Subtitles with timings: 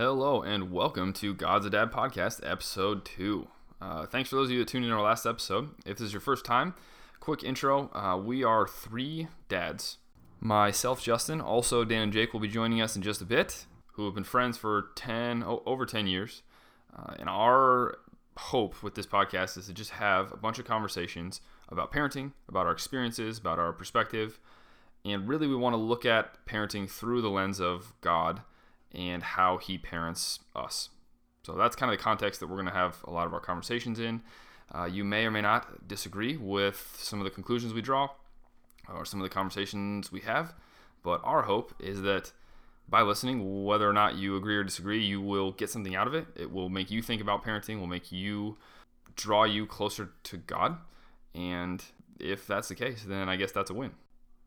[0.00, 3.48] Hello and welcome to God's a Dad podcast, episode two.
[3.82, 5.72] Uh, thanks for those of you that tuned in our last episode.
[5.84, 6.72] If this is your first time,
[7.20, 7.90] quick intro.
[7.92, 9.98] Uh, we are three dads.
[10.40, 14.06] Myself, Justin, also Dan and Jake will be joining us in just a bit, who
[14.06, 16.44] have been friends for 10, oh, over 10 years.
[16.96, 17.98] Uh, and our
[18.38, 22.64] hope with this podcast is to just have a bunch of conversations about parenting, about
[22.64, 24.40] our experiences, about our perspective.
[25.04, 28.40] And really, we want to look at parenting through the lens of God
[28.94, 30.90] and how he parents us.
[31.42, 33.40] So that's kind of the context that we're going to have a lot of our
[33.40, 34.22] conversations in.
[34.72, 38.08] Uh, you may or may not disagree with some of the conclusions we draw
[38.92, 40.54] or some of the conversations we have,
[41.02, 42.32] but our hope is that
[42.88, 46.14] by listening, whether or not you agree or disagree, you will get something out of
[46.14, 46.26] it.
[46.36, 48.58] It will make you think about parenting, will make you
[49.14, 50.76] draw you closer to God.
[51.34, 51.82] And
[52.18, 53.92] if that's the case, then I guess that's a win.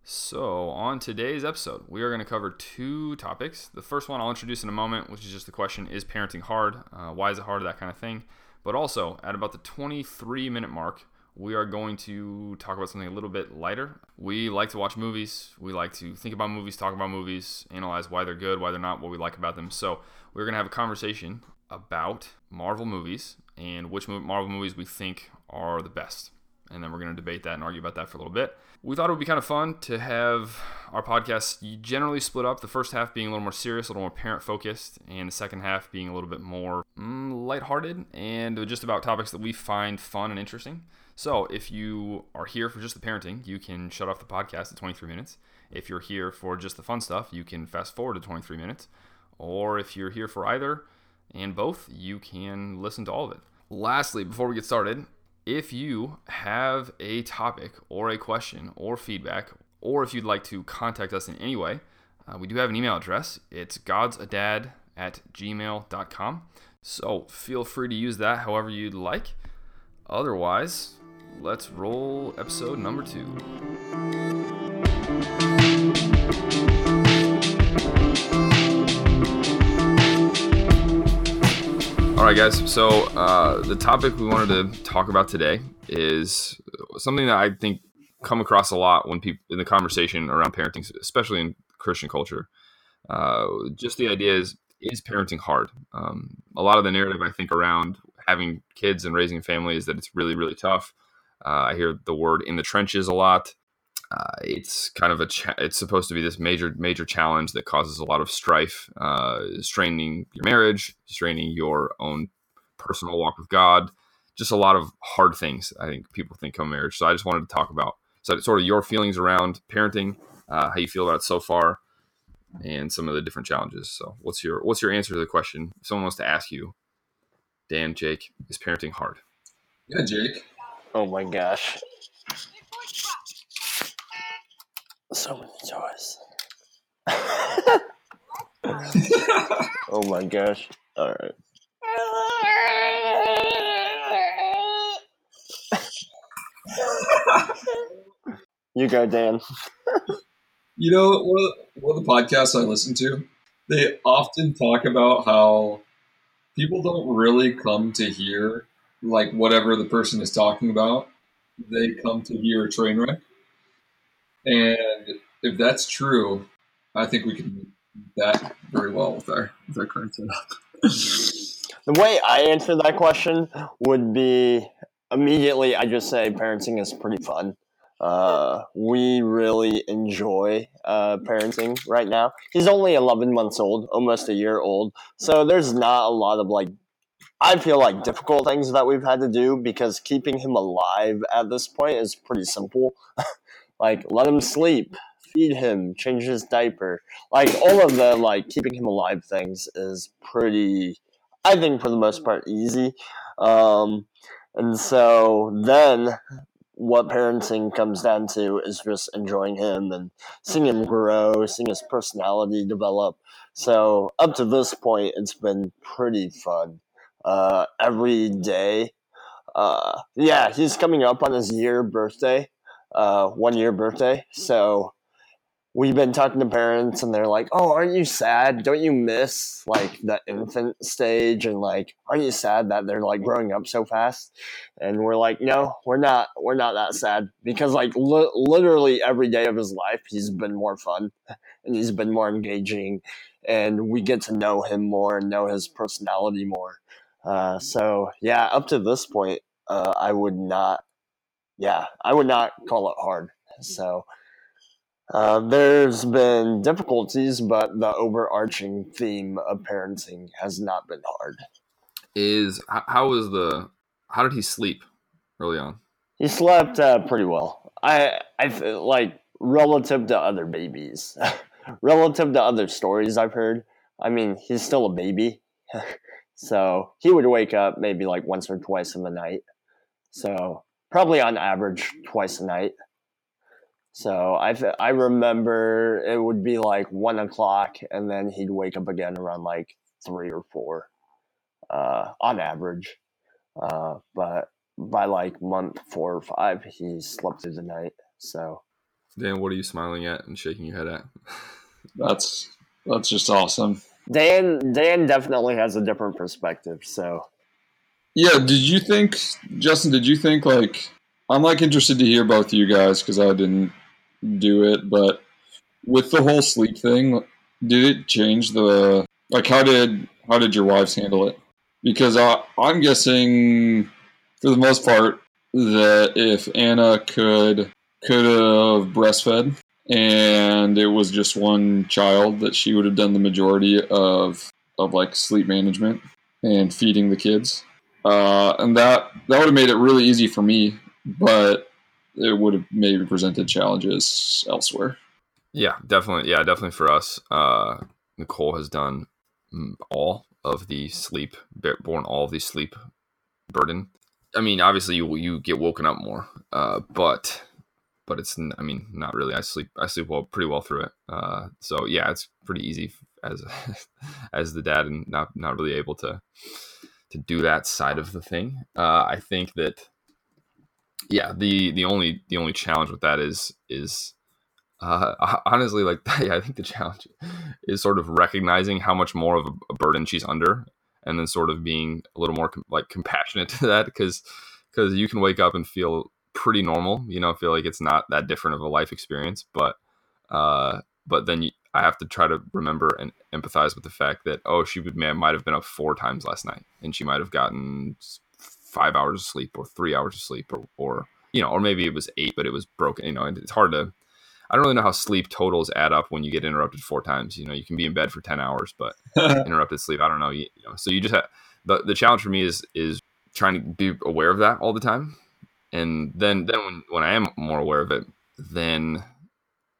[0.05, 3.70] So, on today's episode, we are going to cover two topics.
[3.73, 6.41] The first one I'll introduce in a moment, which is just the question Is parenting
[6.41, 6.76] hard?
[6.91, 7.63] Uh, why is it hard?
[7.63, 8.24] That kind of thing.
[8.65, 11.05] But also, at about the 23 minute mark,
[11.37, 14.01] we are going to talk about something a little bit lighter.
[14.18, 15.51] We like to watch movies.
[15.57, 18.81] We like to think about movies, talk about movies, analyze why they're good, why they're
[18.81, 19.71] not, what we like about them.
[19.71, 20.01] So,
[20.34, 25.31] we're going to have a conversation about Marvel movies and which Marvel movies we think
[25.49, 26.31] are the best
[26.74, 28.57] and then we're going to debate that and argue about that for a little bit.
[28.82, 30.60] We thought it would be kind of fun to have
[30.91, 34.02] our podcast generally split up, the first half being a little more serious, a little
[34.02, 38.68] more parent focused, and the second half being a little bit more mm, lighthearted and
[38.68, 40.84] just about topics that we find fun and interesting.
[41.15, 44.71] So if you are here for just the parenting, you can shut off the podcast
[44.71, 45.37] at 23 minutes.
[45.71, 48.87] If you're here for just the fun stuff, you can fast forward to 23 minutes.
[49.37, 50.84] Or if you're here for either
[51.34, 53.40] and both, you can listen to all of it.
[53.70, 55.05] Lastly, before we get started,
[55.46, 60.63] if you have a topic or a question or feedback, or if you'd like to
[60.63, 61.80] contact us in any way,
[62.27, 63.40] uh, we do have an email address.
[63.52, 66.44] It's godsadad at gmail.com.
[66.81, 69.34] So feel free to use that however you'd like.
[70.09, 70.96] Otherwise,
[71.42, 73.26] let's roll episode number two.
[82.23, 82.72] All right, guys.
[82.72, 86.57] So uh, the topic we wanted to talk about today is
[86.95, 87.81] something that I think
[88.23, 92.47] come across a lot when people in the conversation around parenting, especially in Christian culture.
[93.09, 95.69] Uh, just the idea is is parenting hard?
[95.94, 99.97] Um, a lot of the narrative I think around having kids and raising is that
[99.97, 100.94] it's really really tough.
[101.45, 103.53] Uh, I hear the word in the trenches a lot.
[104.13, 107.66] Uh, it's kind of a cha- it's supposed to be this major major challenge that
[107.66, 112.29] causes a lot of strife, uh, straining your marriage, straining your own
[112.78, 113.91] personal walk with God,
[114.38, 115.73] just a lot of hard things.
[115.79, 116.97] I think people think come marriage.
[116.97, 120.18] So I just wanted to talk about so sort of your feelings around parenting,
[120.50, 121.79] uh, how you feel about it so far,
[122.63, 123.91] and some of the different challenges.
[123.91, 125.72] So what's your what's your answer to the question?
[125.81, 126.75] If someone wants to ask you,
[127.69, 129.18] Dan, Jake, is parenting hard?
[129.88, 130.46] Yeah, Jake.
[130.94, 131.79] Oh my gosh.
[135.13, 136.18] So many toys.
[139.91, 140.68] oh my gosh.
[140.97, 141.34] Alright.
[148.75, 149.40] you go, Dan.
[150.78, 153.23] You know, one of, the, one of the podcasts I listen to,
[153.69, 155.81] they often talk about how
[156.56, 158.66] people don't really come to hear
[159.03, 161.07] like whatever the person is talking about.
[161.69, 163.19] They come to hear a train wreck.
[164.46, 166.46] And if that's true,
[166.96, 167.68] I think we can do
[168.18, 170.48] that very well with our with our current setup.
[170.81, 173.48] the way I answer that question
[173.80, 174.68] would be
[175.12, 175.76] immediately.
[175.76, 177.56] I just say parenting is pretty fun.
[178.03, 182.34] Uh, we really enjoy uh, parenting right now.
[182.52, 184.94] He's only 11 months old, almost a year old.
[185.16, 186.68] So there's not a lot of like,
[187.40, 191.50] I feel like difficult things that we've had to do because keeping him alive at
[191.50, 192.94] this point is pretty simple.
[193.84, 194.96] like let him sleep,
[195.34, 197.02] feed him, change his diaper,
[197.34, 200.96] like all of the like keeping him alive things is pretty.
[201.44, 202.94] I think for the most part easy.
[203.38, 204.06] Um,
[204.56, 206.18] and so then
[206.76, 210.12] what parenting comes down to is just enjoying him and
[210.44, 213.18] seeing him grow, seeing his personality develop.
[213.53, 216.79] So up to this point, it's been pretty fun.
[217.26, 218.91] Uh, every day.
[219.56, 222.50] Uh, yeah, he's coming up on his year birthday
[222.95, 224.25] uh, one year birthday.
[224.31, 224.93] So
[225.73, 228.63] we've been talking to parents and they're like, "Oh, aren't you sad?
[228.63, 233.23] Don't you miss like the infant stage and like aren't you sad that they're like
[233.23, 234.37] growing up so fast?"
[234.79, 236.29] And we're like, "No, we're not.
[236.37, 240.53] We're not that sad because like li- literally every day of his life he's been
[240.55, 241.11] more fun
[241.66, 243.01] and he's been more engaging
[243.45, 246.79] and we get to know him more and know his personality more."
[247.25, 250.84] Uh, so yeah, up to this point, uh, I would not.
[251.58, 253.29] Yeah, I would not call it hard.
[253.61, 254.05] So
[255.14, 261.38] uh, there's been difficulties, but the overarching theme of parenting has not been hard.
[262.15, 263.69] Is how was the
[264.09, 264.83] how did he sleep
[265.39, 265.79] early on?
[266.15, 267.73] He slept uh, pretty well.
[267.81, 271.17] I I like relative to other babies,
[271.81, 273.65] relative to other stories I've heard.
[274.00, 275.41] I mean, he's still a baby,
[276.35, 279.41] so he would wake up maybe like once or twice in the night.
[280.11, 282.73] So probably on average twice a night.
[283.93, 288.87] So I I remember it would be like one o'clock, and then he'd wake up
[288.87, 289.75] again around like
[290.05, 290.87] three or four,
[291.69, 292.95] uh, on average.
[293.61, 297.93] Uh, but by like month four or five, he slept through the night.
[298.19, 298.61] So,
[299.17, 301.05] Dan, what are you smiling at and shaking your head at?
[301.95, 302.49] that's
[302.85, 303.81] that's just awesome.
[304.11, 306.79] Dan Dan definitely has a different perspective.
[306.83, 307.25] So,
[308.15, 308.39] yeah.
[308.39, 309.18] Did you think,
[309.57, 309.92] Justin?
[309.92, 310.89] Did you think like
[311.30, 313.71] I'm like interested to hear both of you guys because I didn't
[314.39, 315.21] do it, but
[315.86, 317.24] with the whole sleep thing,
[317.65, 321.39] did it change the like how did how did your wives handle it?
[321.81, 323.89] Because I, I'm guessing
[324.42, 325.21] for the most part
[325.54, 327.71] that if Anna could
[328.06, 329.56] could have breastfed
[329.89, 334.50] and it was just one child that she would have done the majority of
[334.80, 336.01] of like sleep management
[336.42, 337.63] and feeding the kids.
[338.05, 341.69] Uh, and that that would have made it really easy for me, but
[342.15, 344.97] it would have maybe presented challenges elsewhere.
[345.53, 346.29] Yeah, definitely.
[346.29, 347.19] Yeah, definitely for us.
[347.31, 347.77] Uh,
[348.17, 349.07] Nicole has done
[349.89, 351.38] all of the sleep,
[351.81, 352.75] borne all of the sleep
[353.51, 353.89] burden.
[354.35, 357.44] I mean, obviously you you get woken up more, uh, but
[358.07, 359.33] but it's I mean not really.
[359.33, 360.91] I sleep I sleep well pretty well through it.
[361.07, 363.44] Uh, so yeah, it's pretty easy as
[364.33, 366.21] as the dad and not not really able to
[367.13, 368.63] to do that side of the thing.
[368.75, 369.88] Uh, I think that
[371.10, 374.15] yeah the the only the only challenge with that is is
[374.81, 377.07] uh, honestly like yeah, I think the challenge
[377.63, 380.65] is sort of recognizing how much more of a, burden she's under
[381.06, 384.24] and then sort of being a little more com- like compassionate to that because
[384.71, 388.06] because you can wake up and feel pretty normal you know feel like it's not
[388.10, 389.75] that different of a life experience but
[390.31, 394.25] uh but then you, I have to try to remember and empathize with the fact
[394.25, 397.19] that oh she would might have been up four times last night and she might
[397.19, 397.95] have gotten
[398.39, 401.85] five hours of sleep or three hours of sleep or, or you know, or maybe
[401.85, 403.05] it was eight, but it was broken.
[403.05, 403.91] You know, it's hard to.
[404.49, 407.37] I don't really know how sleep totals add up when you get interrupted four times.
[407.37, 410.19] You know, you can be in bed for ten hours, but interrupted sleep, I don't
[410.19, 410.29] know.
[410.29, 411.25] You, you know, so you just have
[411.65, 413.01] the the challenge for me is is
[413.33, 415.15] trying to be aware of that all the time,
[415.71, 418.05] and then then when when I am more aware of it,
[418.37, 419.03] then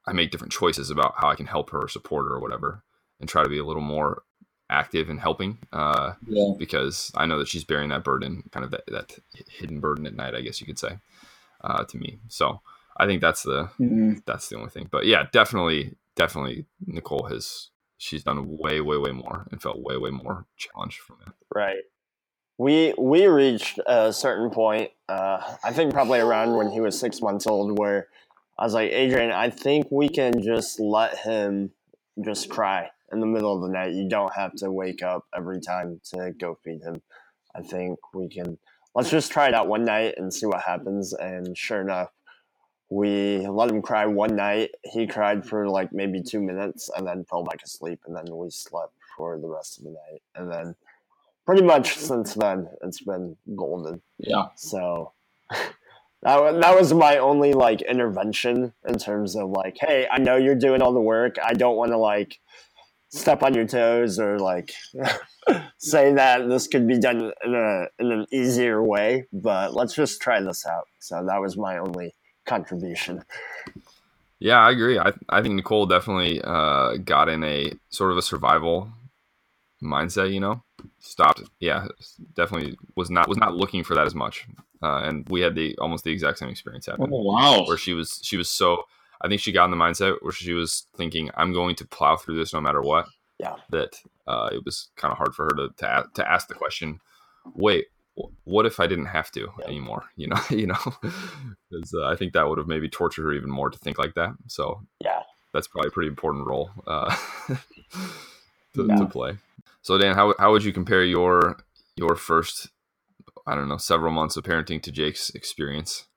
[0.06, 2.84] I make different choices about how I can help her or support her or whatever,
[3.20, 4.24] and try to be a little more
[4.70, 6.54] active in helping uh, yeah.
[6.58, 9.20] because I know that she's bearing that burden, kind of that, that
[9.50, 11.00] hidden burden at night, I guess you could say,
[11.64, 12.20] uh, to me.
[12.28, 12.62] So
[12.98, 14.16] I think that's the mm-hmm.
[14.26, 14.88] that's the only thing.
[14.92, 19.98] But yeah, definitely, definitely, Nicole has she's done way, way, way more and felt way,
[19.98, 21.34] way more challenged from it.
[21.54, 21.84] Right.
[22.58, 24.92] We we reached a certain point.
[25.10, 28.08] Uh, I think probably around when he was six months old, where
[28.58, 31.72] I was like, Adrian, I think we can just let him
[32.24, 33.94] just cry in the middle of the night.
[33.94, 37.01] You don't have to wake up every time to go feed him.
[37.56, 38.58] I think we can
[38.96, 41.13] let's just try it out one night and see what happens.
[41.13, 42.10] And sure enough,
[42.89, 44.72] we let him cry one night.
[44.84, 48.00] He cried for like maybe two minutes and then fell back asleep.
[48.06, 50.22] And then we slept for the rest of the night.
[50.36, 50.75] And then
[51.46, 54.01] pretty much since then, it's been golden.
[54.20, 54.46] Yeah.
[54.56, 55.13] So
[56.24, 60.56] that, that was my only like intervention in terms of like, hey, I know you're
[60.56, 61.36] doing all the work.
[61.44, 62.39] I don't want to like
[63.10, 64.74] step on your toes or like
[65.77, 70.22] say that this could be done in a in an easier way, but let's just
[70.22, 70.88] try this out.
[71.00, 72.15] So that was my only
[72.46, 73.24] contribution.
[74.39, 74.98] Yeah, I agree.
[74.98, 78.89] I I think Nicole definitely uh, got in a sort of a survival
[79.82, 80.34] mindset.
[80.34, 80.63] You know,
[81.00, 81.44] stopped.
[81.60, 81.88] Yeah,
[82.34, 84.48] definitely was not was not looking for that as much.
[84.84, 87.10] Uh, and we had the almost the exact same experience happen.
[87.12, 87.63] Oh wow!
[87.66, 88.84] Where she was she was so
[89.22, 92.18] I think she got in the mindset where she was thinking, "I'm going to plow
[92.18, 93.08] through this no matter what."
[93.40, 93.56] Yeah.
[93.70, 93.96] That
[94.28, 97.00] uh, it was kind of hard for her to to, to ask the question,
[97.56, 97.86] "Wait,
[98.44, 99.66] what if I didn't have to yeah.
[99.68, 100.94] anymore?" You know, you know,
[101.72, 104.16] because uh, I think that would have maybe tortured her even more to think like
[104.16, 104.32] that.
[104.48, 105.22] So yeah,
[105.54, 107.16] that's probably a pretty important role uh,
[108.75, 108.96] to, Yeah.
[108.96, 109.38] to play.
[109.82, 111.58] So Dan, how how would you compare your
[111.96, 112.68] your first
[113.46, 116.08] I don't know several months of parenting to Jake's experience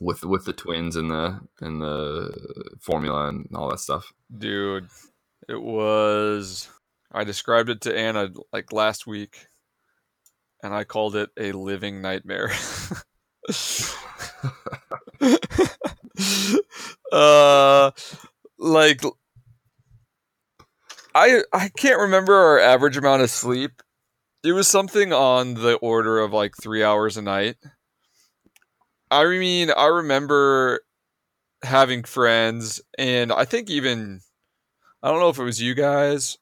[0.00, 4.12] with with the twins and the and the formula and all that stuff?
[4.36, 4.88] Dude,
[5.48, 6.68] it was.
[7.12, 9.46] I described it to Anna like last week,
[10.62, 12.50] and I called it a living nightmare.
[17.12, 17.90] uh,
[18.58, 19.02] like
[21.14, 23.82] I I can't remember our average amount of sleep.
[24.44, 27.56] It was something on the order of like three hours a night.
[29.10, 30.80] I mean, I remember
[31.62, 34.20] having friends, and I think even
[35.02, 36.36] I don't know if it was you guys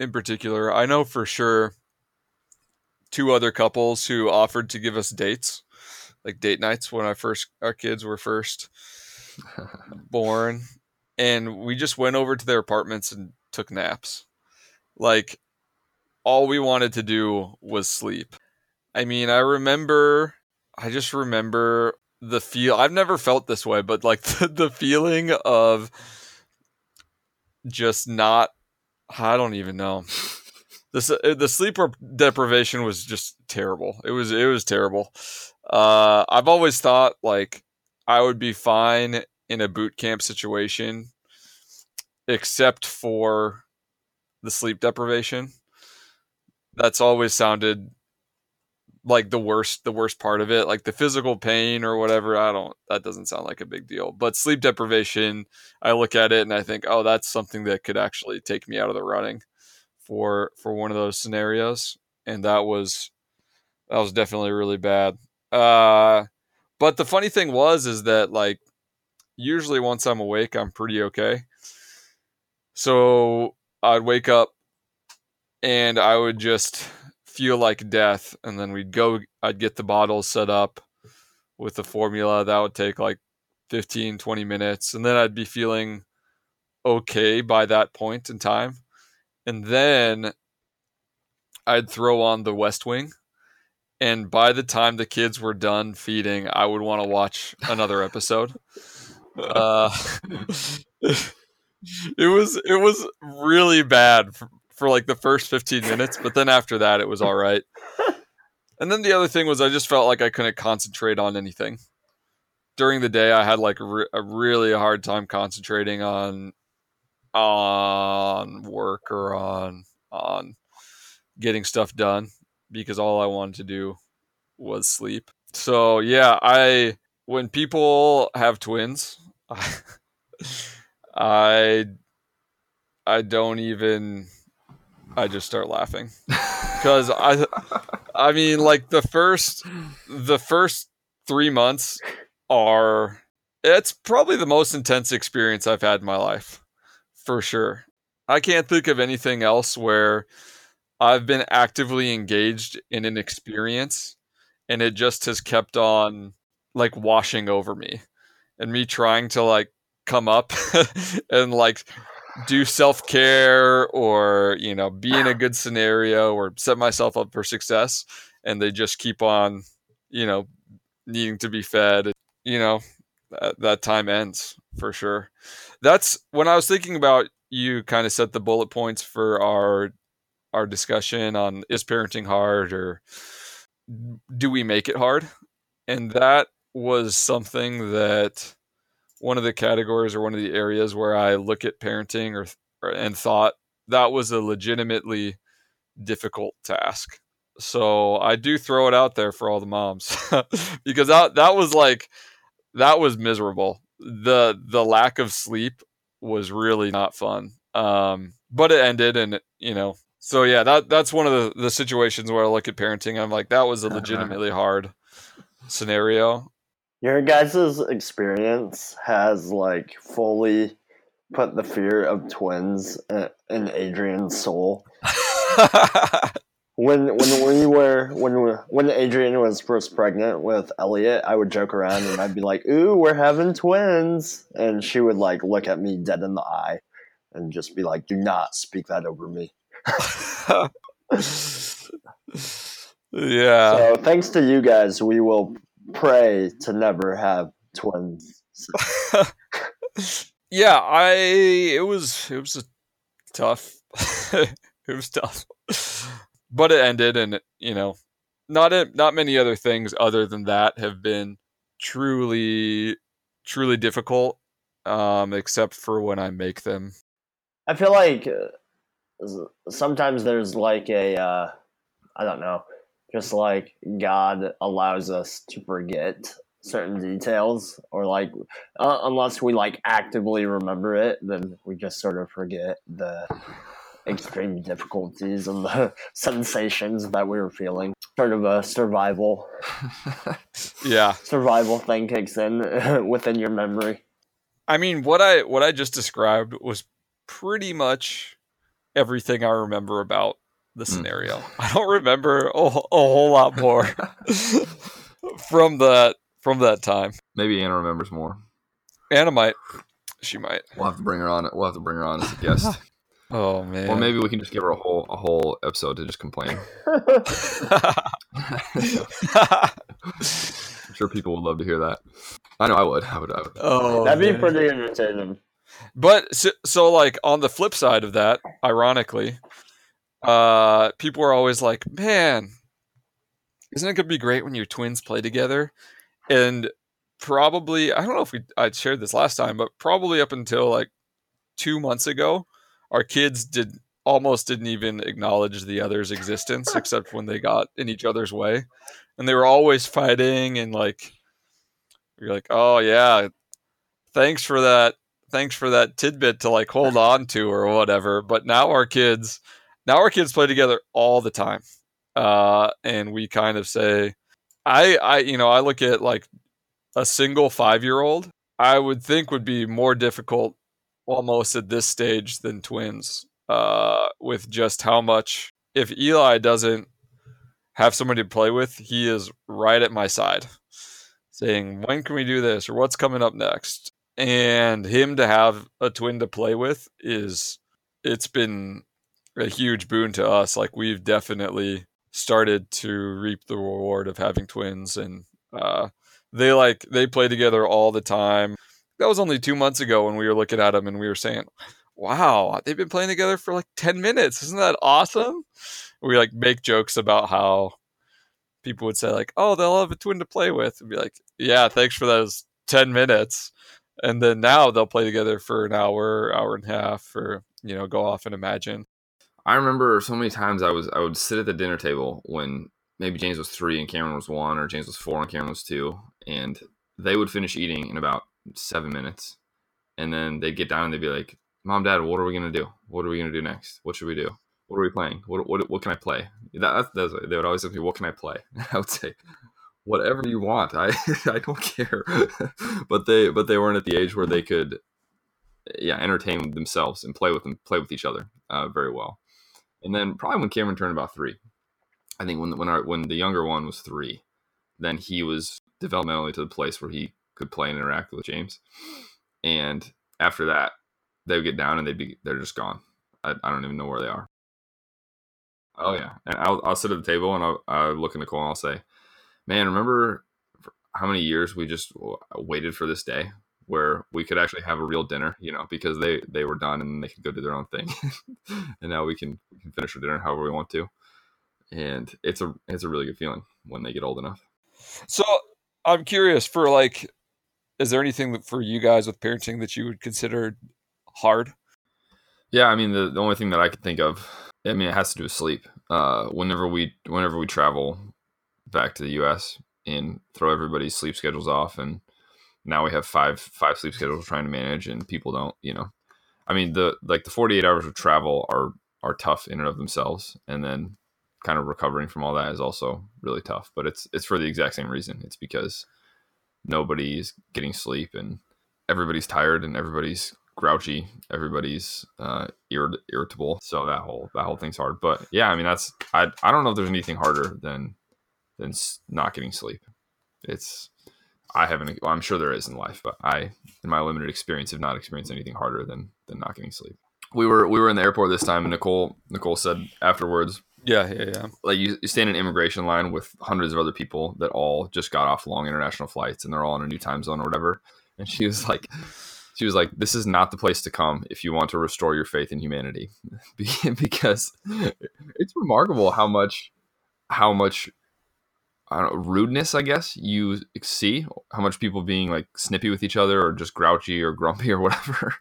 [0.00, 0.72] in particular.
[0.72, 1.74] I know for sure
[3.10, 5.64] two other couples who offered to give us dates,
[6.24, 8.70] like date nights when I first our kids were first
[10.10, 10.62] born,
[11.18, 14.24] and we just went over to their apartments and took naps.
[14.98, 15.38] Like
[16.26, 18.36] all we wanted to do was sleep.
[18.94, 20.34] I mean, I remember
[20.78, 25.32] I just remember the feel I've never felt this way, but like the, the feeling
[25.44, 25.90] of
[27.66, 28.50] just not
[29.18, 30.04] I don't even know.
[30.92, 31.78] The s- the sleep
[32.16, 34.00] deprivation was just terrible.
[34.04, 35.12] It was it was terrible.
[35.70, 37.64] Uh, I've always thought like
[38.08, 41.10] I would be fine in a boot camp situation,
[42.28, 43.64] except for
[44.42, 45.52] the sleep deprivation.
[46.76, 47.90] That's always sounded
[49.04, 52.50] like the worst the worst part of it like the physical pain or whatever i
[52.50, 54.10] don't that doesn't sound like a big deal.
[54.12, 55.46] But sleep deprivation
[55.80, 58.78] i look at it and i think oh that's something that could actually take me
[58.78, 59.42] out of the running
[60.00, 61.98] for for one of those scenarios.
[62.26, 63.10] And that was
[63.90, 65.18] that was definitely really bad.
[65.52, 66.24] Uh
[66.80, 68.60] but the funny thing was is that like
[69.36, 71.42] usually once i'm awake i'm pretty okay.
[72.74, 74.50] So i'd wake up
[75.66, 76.88] and i would just
[77.26, 80.80] feel like death and then we'd go i'd get the bottles set up
[81.58, 83.18] with the formula that would take like
[83.70, 86.04] 15 20 minutes and then i'd be feeling
[86.86, 88.76] okay by that point in time.
[89.44, 90.32] And then
[91.66, 93.10] i'd throw on the west wing
[94.00, 98.02] and by the time the kids were done feeding i would want to watch another
[98.02, 98.54] episode.
[99.38, 99.94] Uh,
[101.02, 104.30] it was it was really bad
[104.76, 107.62] for, like the first 15 minutes, but then after that, it was all right.
[108.78, 111.78] And then the other thing was, I just felt like I couldn't concentrate on anything.
[112.76, 116.52] During the day, I had like a, re- a really hard time concentrating on
[117.32, 120.56] on work or on on
[121.38, 122.28] getting stuff done
[122.70, 123.96] because all I wanted to do
[124.58, 125.30] was sleep.
[125.52, 129.18] So yeah, I when people have twins,
[131.14, 131.86] I
[133.06, 134.26] I don't even
[135.16, 137.46] I just start laughing because I,
[138.14, 139.66] I mean, like the first,
[140.08, 140.90] the first
[141.26, 141.98] three months
[142.50, 143.22] are,
[143.64, 146.62] it's probably the most intense experience I've had in my life,
[147.14, 147.86] for sure.
[148.28, 150.26] I can't think of anything else where
[151.00, 154.16] I've been actively engaged in an experience,
[154.68, 156.34] and it just has kept on
[156.74, 158.02] like washing over me,
[158.58, 159.72] and me trying to like
[160.06, 160.52] come up
[161.30, 161.84] and like
[162.46, 167.32] do self care or you know be in a good scenario or set myself up
[167.32, 168.04] for success,
[168.44, 169.62] and they just keep on
[170.10, 170.46] you know
[171.06, 172.12] needing to be fed.
[172.44, 172.80] You know
[173.30, 175.30] that, that time ends for sure.
[175.82, 177.82] That's when I was thinking about you.
[177.82, 179.92] Kind of set the bullet points for our
[180.52, 183.02] our discussion on is parenting hard or
[184.36, 185.28] do we make it hard,
[185.86, 188.54] and that was something that
[189.20, 192.46] one of the categories or one of the areas where I look at parenting or,
[192.82, 193.54] or and thought
[193.88, 195.36] that was a legitimately
[196.02, 197.18] difficult task.
[197.58, 200.16] So I do throw it out there for all the moms
[200.84, 202.10] because that that was like
[202.74, 203.80] that was miserable.
[203.98, 205.82] The the lack of sleep
[206.20, 207.52] was really not fun.
[207.74, 211.70] Um, but it ended and you know so yeah that that's one of the, the
[211.70, 214.92] situations where I look at parenting I'm like that was a legitimately hard
[215.68, 216.50] scenario
[217.00, 220.76] Your guys' experience has like fully
[221.32, 224.84] put the fear of twins in Adrian's soul.
[226.76, 231.50] When when we were when we, when Adrian was first pregnant with Elliot, I would
[231.50, 235.68] joke around and I'd be like, "Ooh, we're having twins," and she would like look
[235.68, 236.80] at me dead in the eye
[237.32, 239.54] and just be like, "Do not speak that over me."
[243.10, 243.76] yeah.
[243.76, 245.56] So thanks to you guys, we will
[245.94, 248.42] pray to never have twins.
[250.50, 252.62] yeah, I it was it was a
[253.32, 253.74] tough.
[254.32, 254.54] it
[254.88, 255.46] was tough,
[256.50, 257.96] but it ended, and you know,
[258.48, 261.36] not a, not many other things other than that have been
[261.80, 262.96] truly
[263.44, 264.38] truly difficult,
[264.84, 266.92] um, except for when I make them.
[267.66, 269.26] I feel like uh,
[269.68, 271.50] sometimes there's like a uh,
[272.16, 272.62] I don't know,
[273.12, 278.32] just like God allows us to forget certain details or like
[278.80, 283.24] uh, unless we like actively remember it then we just sort of forget the
[284.06, 287.92] extreme difficulties and the sensations that we were feeling.
[288.16, 289.48] Sort of a survival
[290.84, 294.04] Yeah, survival thing kicks in within your memory.
[294.68, 296.84] I mean what I what I just described was
[297.26, 298.38] pretty much
[298.94, 300.38] everything I remember about
[300.76, 300.92] the Hmm.
[300.92, 301.42] scenario.
[301.58, 303.84] I don't remember a, a whole lot more
[305.50, 307.12] from that from that time.
[307.34, 308.38] Maybe Anna remembers more.
[309.10, 309.54] Anna might,
[310.22, 310.62] she might.
[310.76, 311.48] We'll have to bring her on.
[311.52, 312.78] We'll have to bring her on as a guest,
[313.30, 313.88] Oh man.
[313.90, 316.58] or maybe we can just give her a whole a whole episode to just complain.
[319.66, 321.98] I'm sure people would love to hear that.
[322.60, 323.04] I know I would.
[323.04, 323.32] I would.
[323.32, 323.52] I would.
[323.60, 324.40] oh, that'd be man.
[324.40, 325.38] pretty entertaining
[325.94, 329.38] But so, so, like on the flip side of that, ironically,
[330.26, 332.50] uh, people are always like, "Man,
[333.72, 335.72] isn't it gonna be great when your twins play together?"
[336.30, 336.70] And
[337.20, 340.68] probably, I don't know if we I shared this last time, but probably up until
[340.70, 340.90] like
[341.58, 342.46] two months ago,
[342.90, 343.72] our kids did
[344.04, 348.64] almost didn't even acknowledge the other's existence except when they got in each other's way,
[349.18, 351.12] and they were always fighting and like,
[352.20, 353.28] you're like, "Oh yeah."
[354.14, 354.96] Thanks for that
[355.30, 358.22] thanks for that tidbit to like hold on to or whatever.
[358.22, 359.40] But now our kids,
[359.86, 361.60] now our kids play together all the time,
[362.14, 364.14] uh, and we kind of say,
[364.64, 366.26] I, I, you know, I look at like
[366.96, 368.28] a single five year old.
[368.58, 370.56] I would think would be more difficult
[371.06, 375.52] almost at this stage than twins, uh, with just how much.
[375.74, 376.88] If Eli doesn't
[377.74, 380.46] have somebody to play with, he is right at my side,
[381.30, 385.66] saying, "When can we do this?" or "What's coming up next?" and him to have
[385.80, 387.58] a twin to play with is
[388.02, 388.82] it's been
[389.36, 390.56] a huge boon to us.
[390.56, 395.88] Like we've definitely started to reap the reward of having twins and uh,
[396.32, 398.56] they like they play together all the time.
[398.98, 401.14] That was only two months ago when we were looking at them and we were
[401.14, 401.44] saying
[401.98, 404.42] wow they've been playing together for like 10 minutes.
[404.42, 405.44] Isn't that awesome?
[406.02, 407.72] We like make jokes about how
[408.62, 410.80] people would say like oh they'll have a twin to play with.
[410.80, 413.52] And be like yeah thanks for those 10 minutes.
[414.02, 417.74] And then now they'll play together for an hour, hour and a half, or you
[417.74, 418.86] know, go off and imagine.
[419.46, 422.68] I remember so many times I was I would sit at the dinner table when
[422.98, 425.62] maybe James was three and Cameron was one, or James was four and Cameron was
[425.62, 426.58] two, and
[426.98, 428.24] they would finish eating in about
[428.56, 429.36] seven minutes,
[429.96, 432.50] and then they'd get down and they'd be like, "Mom, Dad, what are we gonna
[432.50, 432.66] do?
[432.88, 433.80] What are we gonna do next?
[433.84, 434.30] What should we do?
[434.66, 435.22] What are we playing?
[435.28, 437.94] What what, what can I play?" That, that's, that's they would always ask me, "What
[437.94, 438.38] can I play?"
[438.72, 439.14] I would say,
[439.84, 440.74] "Whatever you want.
[440.74, 440.88] I
[441.26, 442.04] I don't care."
[442.88, 444.80] but they but they weren't at the age where they could,
[445.78, 449.20] yeah, entertain themselves and play with them, play with each other uh, very well.
[449.82, 451.36] And then probably when Cameron turned about three,
[452.18, 454.22] I think when when our, when the younger one was three,
[454.78, 458.60] then he was developmentally to the place where he could play and interact with James.
[459.44, 460.72] And after that,
[461.26, 462.80] they would get down and they'd be they're just gone.
[463.22, 464.26] I, I don't even know where they are.
[465.78, 468.40] Oh yeah, and I'll I'll sit at the table and I'll, I'll look at Nicole
[468.40, 468.80] and I'll say,
[469.46, 470.24] "Man, remember
[470.94, 471.92] how many years we just
[472.36, 473.30] waited for this day
[473.66, 476.80] where we could actually have a real dinner, you know, because they they were done
[476.80, 477.88] and they could go do their own thing,
[478.80, 480.88] and now we can we can finish our dinner however we want to,
[481.72, 484.46] and it's a it's a really good feeling when they get old enough.
[485.08, 485.24] So
[485.84, 487.10] I'm curious for like,
[487.78, 490.56] is there anything that for you guys with parenting that you would consider
[491.16, 491.52] hard?
[492.52, 494.28] Yeah, I mean the, the only thing that I could think of,
[494.64, 495.66] I mean it has to do with sleep.
[495.90, 497.98] Uh, whenever we whenever we travel
[498.66, 499.60] back to the U.S.
[499.86, 502.00] and throw everybody's sleep schedules off, and
[502.66, 505.74] now we have five five sleep schedules we're trying to manage, and people don't, you
[505.74, 505.90] know,
[506.48, 509.78] I mean the like the 48 hours of travel are are tough in and of
[509.78, 510.96] themselves, and then
[511.44, 513.72] kind of recovering from all that is also really tough.
[513.76, 515.22] But it's it's for the exact same reason.
[515.24, 515.76] It's because
[516.66, 518.40] nobody's getting sleep and
[518.88, 524.78] everybody's tired and everybody's grouchy everybody's uh irrit- irritable so that whole that whole thing's
[524.78, 527.94] hard but yeah i mean that's i i don't know if there's anything harder than
[528.58, 528.72] than
[529.08, 529.82] not getting sleep
[530.44, 530.90] it's
[531.54, 533.50] i haven't well, i'm sure there is in life but i
[533.84, 536.96] in my limited experience have not experienced anything harder than than not getting sleep
[537.34, 541.08] we were we were in the airport this time and nicole nicole said afterwards Yeah,
[541.12, 541.46] yeah, yeah.
[541.64, 544.86] like you, you stand in an immigration line with hundreds of other people that all
[544.88, 547.44] just got off long international flights and they're all in a new time zone or
[547.44, 547.80] whatever.
[548.18, 548.86] And she was like,
[549.56, 552.14] she was like, "This is not the place to come if you want to restore
[552.14, 553.10] your faith in humanity,"
[553.84, 554.52] because
[555.36, 556.72] it's remarkable how much
[557.30, 557.90] how much
[558.88, 563.02] I don't know, rudeness, I guess, you see how much people being like snippy with
[563.02, 565.34] each other or just grouchy or grumpy or whatever.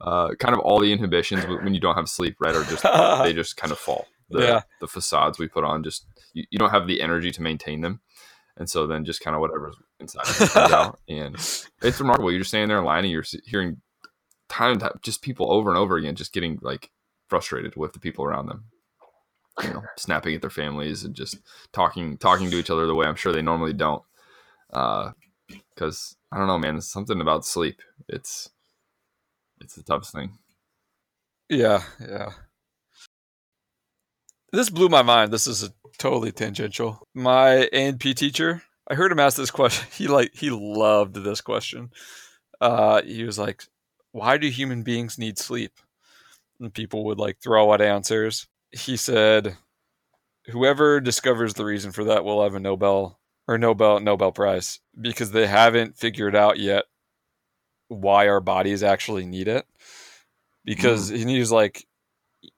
[0.00, 2.56] Uh, kind of all the inhibitions when you don't have sleep, right?
[2.56, 2.82] Or just
[3.24, 4.06] they just kind of fall.
[4.30, 4.60] The, Yeah.
[4.80, 8.00] the facades we put on just you, you don't have the energy to maintain them.
[8.56, 10.98] And so then just kind of whatever's inside comes out.
[11.08, 11.36] And
[11.82, 12.30] it's remarkable.
[12.32, 13.80] You're just standing there in line and you're hearing
[14.48, 16.90] time and time just people over and over again just getting like
[17.28, 18.64] frustrated with the people around them
[19.62, 21.38] you know, snapping at their families and just
[21.72, 24.02] talking talking to each other the way I'm sure they normally don't.
[24.68, 27.80] Because I don't know, man, something about sleep.
[28.08, 28.50] It's
[29.60, 30.38] it's the toughest thing.
[31.48, 32.30] Yeah, yeah.
[34.52, 35.32] This blew my mind.
[35.32, 37.06] This is a totally tangential.
[37.14, 39.86] My A and P teacher, I heard him ask this question.
[39.96, 41.90] He like he loved this question.
[42.60, 43.64] Uh, he was like,
[44.12, 45.72] "Why do human beings need sleep?"
[46.60, 48.46] And people would like throw out answers.
[48.72, 49.56] He said,
[50.46, 55.32] "Whoever discovers the reason for that will have a Nobel or Nobel Nobel Prize because
[55.32, 56.84] they haven't figured out yet
[57.88, 59.66] why our bodies actually need it."
[60.64, 61.86] Because and he was like,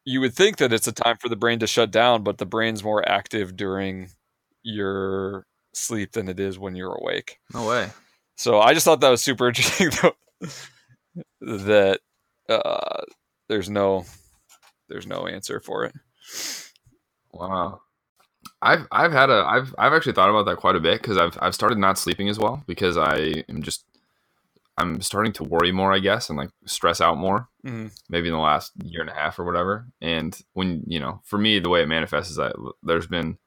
[0.05, 2.47] you would think that it's a time for the brain to shut down, but the
[2.47, 4.11] brain's more active during
[4.63, 7.39] your sleep than it is when you're awake.
[7.53, 7.91] No way.
[8.37, 10.47] So I just thought that was super interesting though,
[11.41, 12.01] that
[12.49, 13.03] uh,
[13.49, 14.05] there's no
[14.89, 15.95] there's no answer for it.
[17.33, 17.81] Wow.
[18.63, 21.37] I've I've had a I've I've actually thought about that quite a bit because I've
[21.41, 23.85] I've started not sleeping as well because I am just
[24.77, 27.49] I'm starting to worry more, I guess, and like stress out more.
[27.65, 27.91] Mhm.
[28.11, 29.87] maybe in the last year and a half or whatever.
[30.03, 33.39] And when you know, for me, the way it manifests is that there's been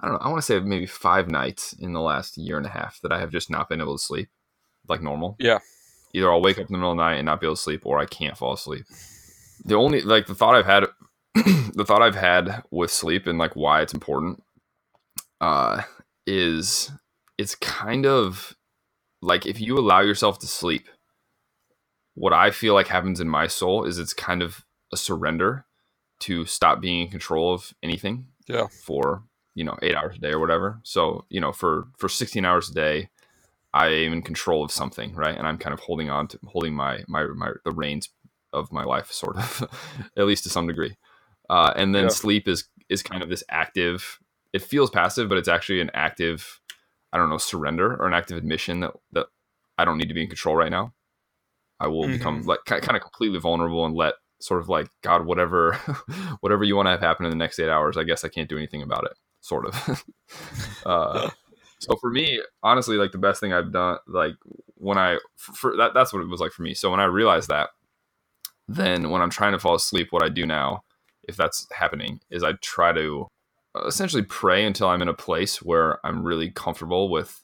[0.00, 2.66] I don't know, I want to say maybe five nights in the last year and
[2.66, 4.28] a half that I have just not been able to sleep
[4.88, 5.36] like normal.
[5.38, 5.60] Yeah.
[6.12, 7.62] Either I'll wake up in the middle of the night and not be able to
[7.62, 8.84] sleep, or I can't fall asleep.
[9.64, 10.84] The only like the thought I've had,
[11.34, 14.42] the thought I've had with sleep and like why it's important,
[15.40, 15.82] uh,
[16.26, 16.90] is
[17.38, 18.56] it's kind of
[19.20, 20.86] like if you allow yourself to sleep,
[22.14, 25.66] what I feel like happens in my soul is it's kind of a surrender
[26.20, 28.68] to stop being in control of anything Yeah.
[28.68, 29.24] for
[29.56, 30.80] you know eight hours a day or whatever.
[30.84, 33.08] So you know for for 16 hours a day
[33.72, 35.36] i am in control of something right?
[35.36, 38.08] And i'm kind of holding on to holding my my, my the reins
[38.52, 39.68] of my life sort of
[40.16, 40.96] at least to some degree
[41.50, 42.08] uh, and then Yeah.
[42.08, 44.18] sleep is is kind of this active
[44.52, 46.60] it feels passive but it's actually an active
[47.12, 49.26] i don't know surrender or an active admission that that
[49.78, 50.92] i don't need to be in control right now.
[51.80, 55.72] I will become like kind of completely vulnerable and let sort of like god whatever
[56.40, 58.48] whatever you want to have happen in the next eight hours i guess i can't
[58.48, 60.04] do anything about it sort of.
[60.86, 61.30] Uh,
[61.78, 64.34] so for me honestly like the best thing i've done like
[64.74, 66.74] when i for, for that that's what it was like for me.
[66.74, 67.70] So when i realized that
[68.68, 70.82] then when i'm trying to fall asleep what i do now
[71.28, 73.26] if that's happening is i try to
[73.76, 77.42] uh, essentially pray until i'm in a place where i'm really comfortable with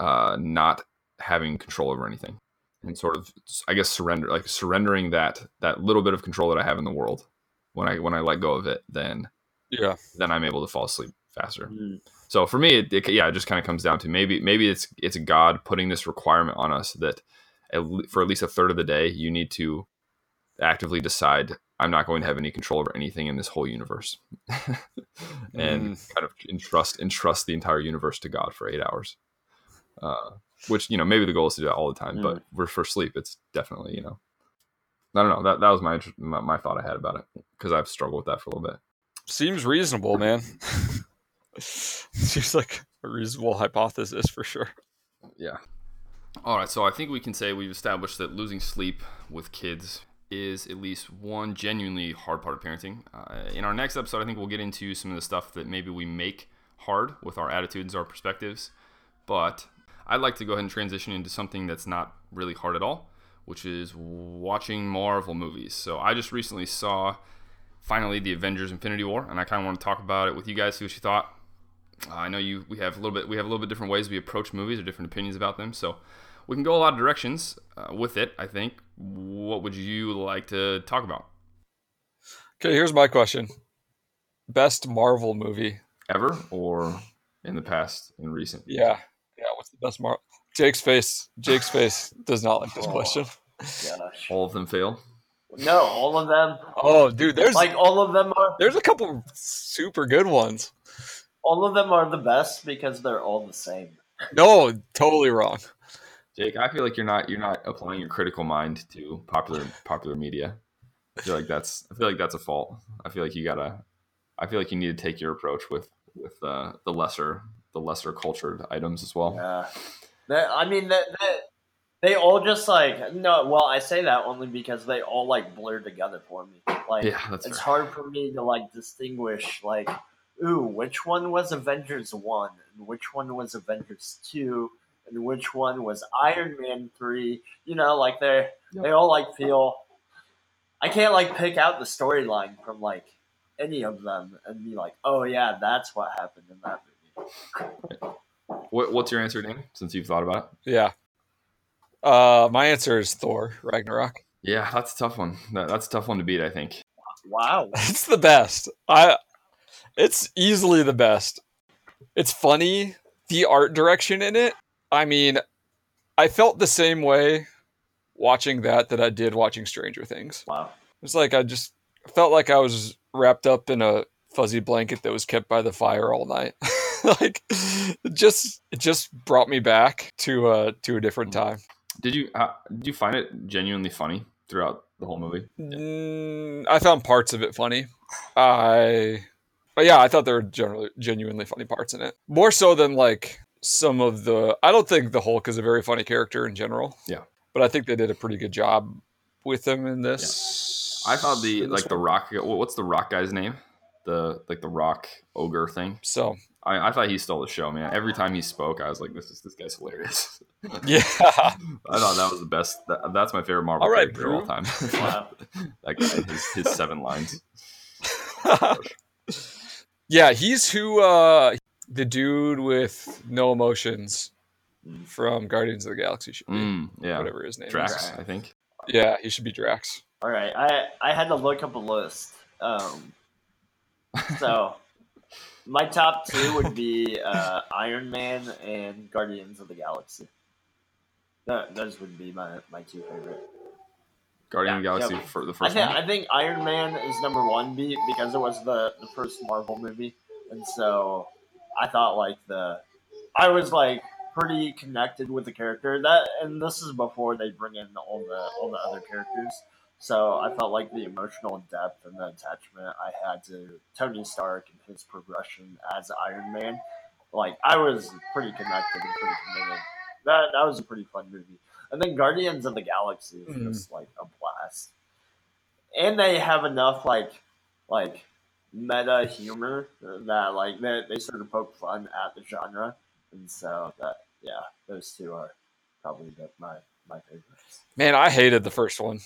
[0.00, 0.82] uh, not
[1.20, 2.38] having control over anything
[2.84, 3.32] and sort of
[3.68, 6.84] i guess surrender like surrendering that that little bit of control that i have in
[6.84, 7.26] the world
[7.72, 9.28] when i when i let go of it then
[9.70, 9.96] Yeah.
[10.16, 12.00] then i'm able to fall asleep faster Mm.
[12.28, 14.68] so for me it, it yeah it just kind of comes down to maybe maybe
[14.68, 17.20] it's it's god putting this requirement on us that
[17.72, 19.86] at, for at least a third of the day you need to
[20.60, 24.18] actively decide i'm not going to have any control over anything in this whole universe
[25.54, 29.16] and kind of entrust entrust the entire universe to god for eight hours
[30.02, 30.30] uh,
[30.68, 32.66] which you know maybe the goal is to do that all the time but for,
[32.66, 34.18] for sleep it's definitely you know
[35.14, 37.72] i don't know that, that was my, my my thought i had about it because
[37.72, 38.78] i've struggled with that for a little bit
[39.28, 40.40] Seems reasonable, man.
[41.58, 44.70] Seems like a reasonable hypothesis for sure.
[45.36, 45.58] Yeah.
[46.46, 46.68] All right.
[46.68, 50.76] So I think we can say we've established that losing sleep with kids is at
[50.76, 53.02] least one genuinely hard part of parenting.
[53.14, 55.66] Uh, in our next episode, I think we'll get into some of the stuff that
[55.66, 58.70] maybe we make hard with our attitudes, our perspectives.
[59.26, 59.66] But
[60.06, 63.10] I'd like to go ahead and transition into something that's not really hard at all,
[63.44, 65.74] which is watching Marvel movies.
[65.74, 67.16] So I just recently saw
[67.80, 70.46] finally the Avengers Infinity War, and I kind of want to talk about it with
[70.46, 71.34] you guys, see what you thought.
[72.10, 72.64] Uh, I know you.
[72.68, 73.28] We have a little bit.
[73.28, 75.72] We have a little bit different ways we approach movies or different opinions about them.
[75.72, 75.96] So
[76.46, 78.32] we can go a lot of directions uh, with it.
[78.38, 78.74] I think.
[79.00, 81.26] What would you like to talk about?
[82.60, 83.48] Okay, here's my question.
[84.48, 85.78] Best Marvel movie.
[86.08, 87.00] Ever or
[87.44, 88.64] in the past, in recent?
[88.66, 88.98] Yeah.
[89.36, 90.20] Yeah, what's the best Marvel?
[90.56, 91.28] Jake's face.
[91.38, 92.90] Jake's face does not like this Oh.
[92.90, 93.24] question.
[93.58, 94.30] Gosh.
[94.30, 95.00] All of them fail.
[95.58, 96.58] No, all of them.
[96.82, 100.72] Oh, dude, there's like all of them are there's a couple super good ones.
[101.42, 103.96] all of them are the best because they're all the same.
[104.32, 105.58] No, totally wrong.
[106.38, 110.14] Jake, I feel like you're not you're not applying your critical mind to popular popular
[110.14, 110.54] media.
[111.18, 112.76] I feel like that's I feel like that's a fault.
[113.04, 113.82] I feel like you gotta.
[114.38, 117.80] I feel like you need to take your approach with with uh, the lesser the
[117.80, 119.34] lesser cultured items as well.
[119.34, 119.66] Yeah.
[120.28, 121.38] That, I mean, that, that
[122.02, 123.48] they all just like no.
[123.48, 126.62] Well, I say that only because they all like blur together for me.
[126.88, 127.64] Like, Yeah, that's it's fair.
[127.64, 129.90] hard for me to like distinguish like,
[130.44, 134.70] ooh, which one was Avengers one, and which one was Avengers two,
[135.10, 137.42] and which one was Iron Man three.
[137.64, 139.74] You know, like they they all like feel.
[140.80, 143.04] I can't like pick out the storyline from like
[143.58, 146.80] any of them and be like, oh yeah, that's what happened in that
[147.16, 148.14] movie.
[148.70, 149.64] What, what's your answer, Dan?
[149.72, 150.70] Since you've thought about it.
[150.70, 150.92] Yeah.
[152.02, 154.24] Uh, my answer is Thor Ragnarok.
[154.42, 155.36] Yeah, that's a tough one.
[155.52, 156.40] That, that's a tough one to beat.
[156.40, 156.80] I think.
[157.26, 157.70] Wow.
[157.74, 158.68] It's the best.
[158.88, 159.16] I.
[159.96, 161.40] It's easily the best.
[162.14, 162.94] It's funny.
[163.28, 164.54] The art direction in it.
[164.90, 165.38] I mean,
[166.16, 167.46] I felt the same way
[168.14, 170.44] watching that that I did watching Stranger Things.
[170.46, 170.70] Wow.
[171.02, 171.72] It's like I just
[172.14, 175.72] felt like I was wrapped up in a fuzzy blanket that was kept by the
[175.72, 176.54] fire all night.
[177.20, 181.58] like it just it just brought me back to uh to a different time.
[182.00, 185.46] Did you uh, did you find it genuinely funny throughout the whole movie?
[185.58, 187.86] Mm, I found parts of it funny.
[188.36, 189.24] I
[189.74, 192.16] but yeah, I thought there were generally genuinely funny parts in it.
[192.26, 195.82] More so than like some of the I don't think the Hulk is a very
[195.82, 196.96] funny character in general.
[197.06, 197.22] Yeah.
[197.52, 198.94] But I think they did a pretty good job
[199.44, 201.02] with him in this.
[201.06, 202.28] I thought the in this like the rock.
[202.32, 203.54] What's the rock guy's name?
[204.04, 205.98] The like the rock ogre thing.
[206.02, 207.92] So I, I thought he stole the show, man.
[207.94, 210.42] Every time he spoke, I was like, "This is this guy's hilarious."
[210.84, 210.98] yeah.
[211.20, 212.78] I thought that was the best.
[212.88, 214.64] That, that's my favorite Marvel All right, character of all time.
[215.84, 217.42] That guy, his, his seven lines.
[220.08, 221.56] yeah, he's who uh
[221.90, 224.30] the dude with no emotions
[225.04, 226.52] from Guardians of the Galaxy should be.
[226.54, 228.12] Mm, yeah, Whatever his name Drax, is.
[228.18, 228.54] I think.
[228.86, 230.02] Yeah, he should be Drax.
[230.22, 232.32] All right, I I had to look up a list.
[232.60, 233.12] Um,
[234.38, 234.74] so
[235.66, 240.26] my top two would be uh, Iron Man and Guardians of the Galaxy.
[241.46, 243.40] That, those would be my, my two favorite.
[244.50, 245.20] Guardian of the Yeah, Galaxy yeah.
[245.22, 245.96] for the I first think one.
[245.96, 249.78] I think Iron Man is number one be, because it was the, the first Marvel
[249.78, 250.14] movie,
[250.50, 251.28] and so
[251.80, 252.80] I thought like the
[253.36, 254.02] I was like
[254.34, 258.48] pretty connected with the character that, and this is before they bring in all the
[258.60, 259.52] all the other characters.
[260.00, 264.68] So I felt like the emotional depth and the attachment I had to Tony Stark
[264.70, 266.80] and his progression as Iron Man,
[267.32, 269.78] like I was pretty connected and pretty committed.
[270.24, 271.58] That that was a pretty fun movie.
[271.90, 273.72] And then Guardians of the Galaxy is Mhm.
[273.72, 274.90] just like a blast.
[275.98, 277.42] And they have enough like
[277.88, 278.24] like
[278.72, 282.94] meta humor that like they, they sort of poke fun at the genre.
[283.32, 284.52] And so that yeah,
[284.88, 285.52] those two are
[286.02, 286.76] probably the, my
[287.08, 287.80] my favorites.
[287.96, 289.20] Man, I hated the first one.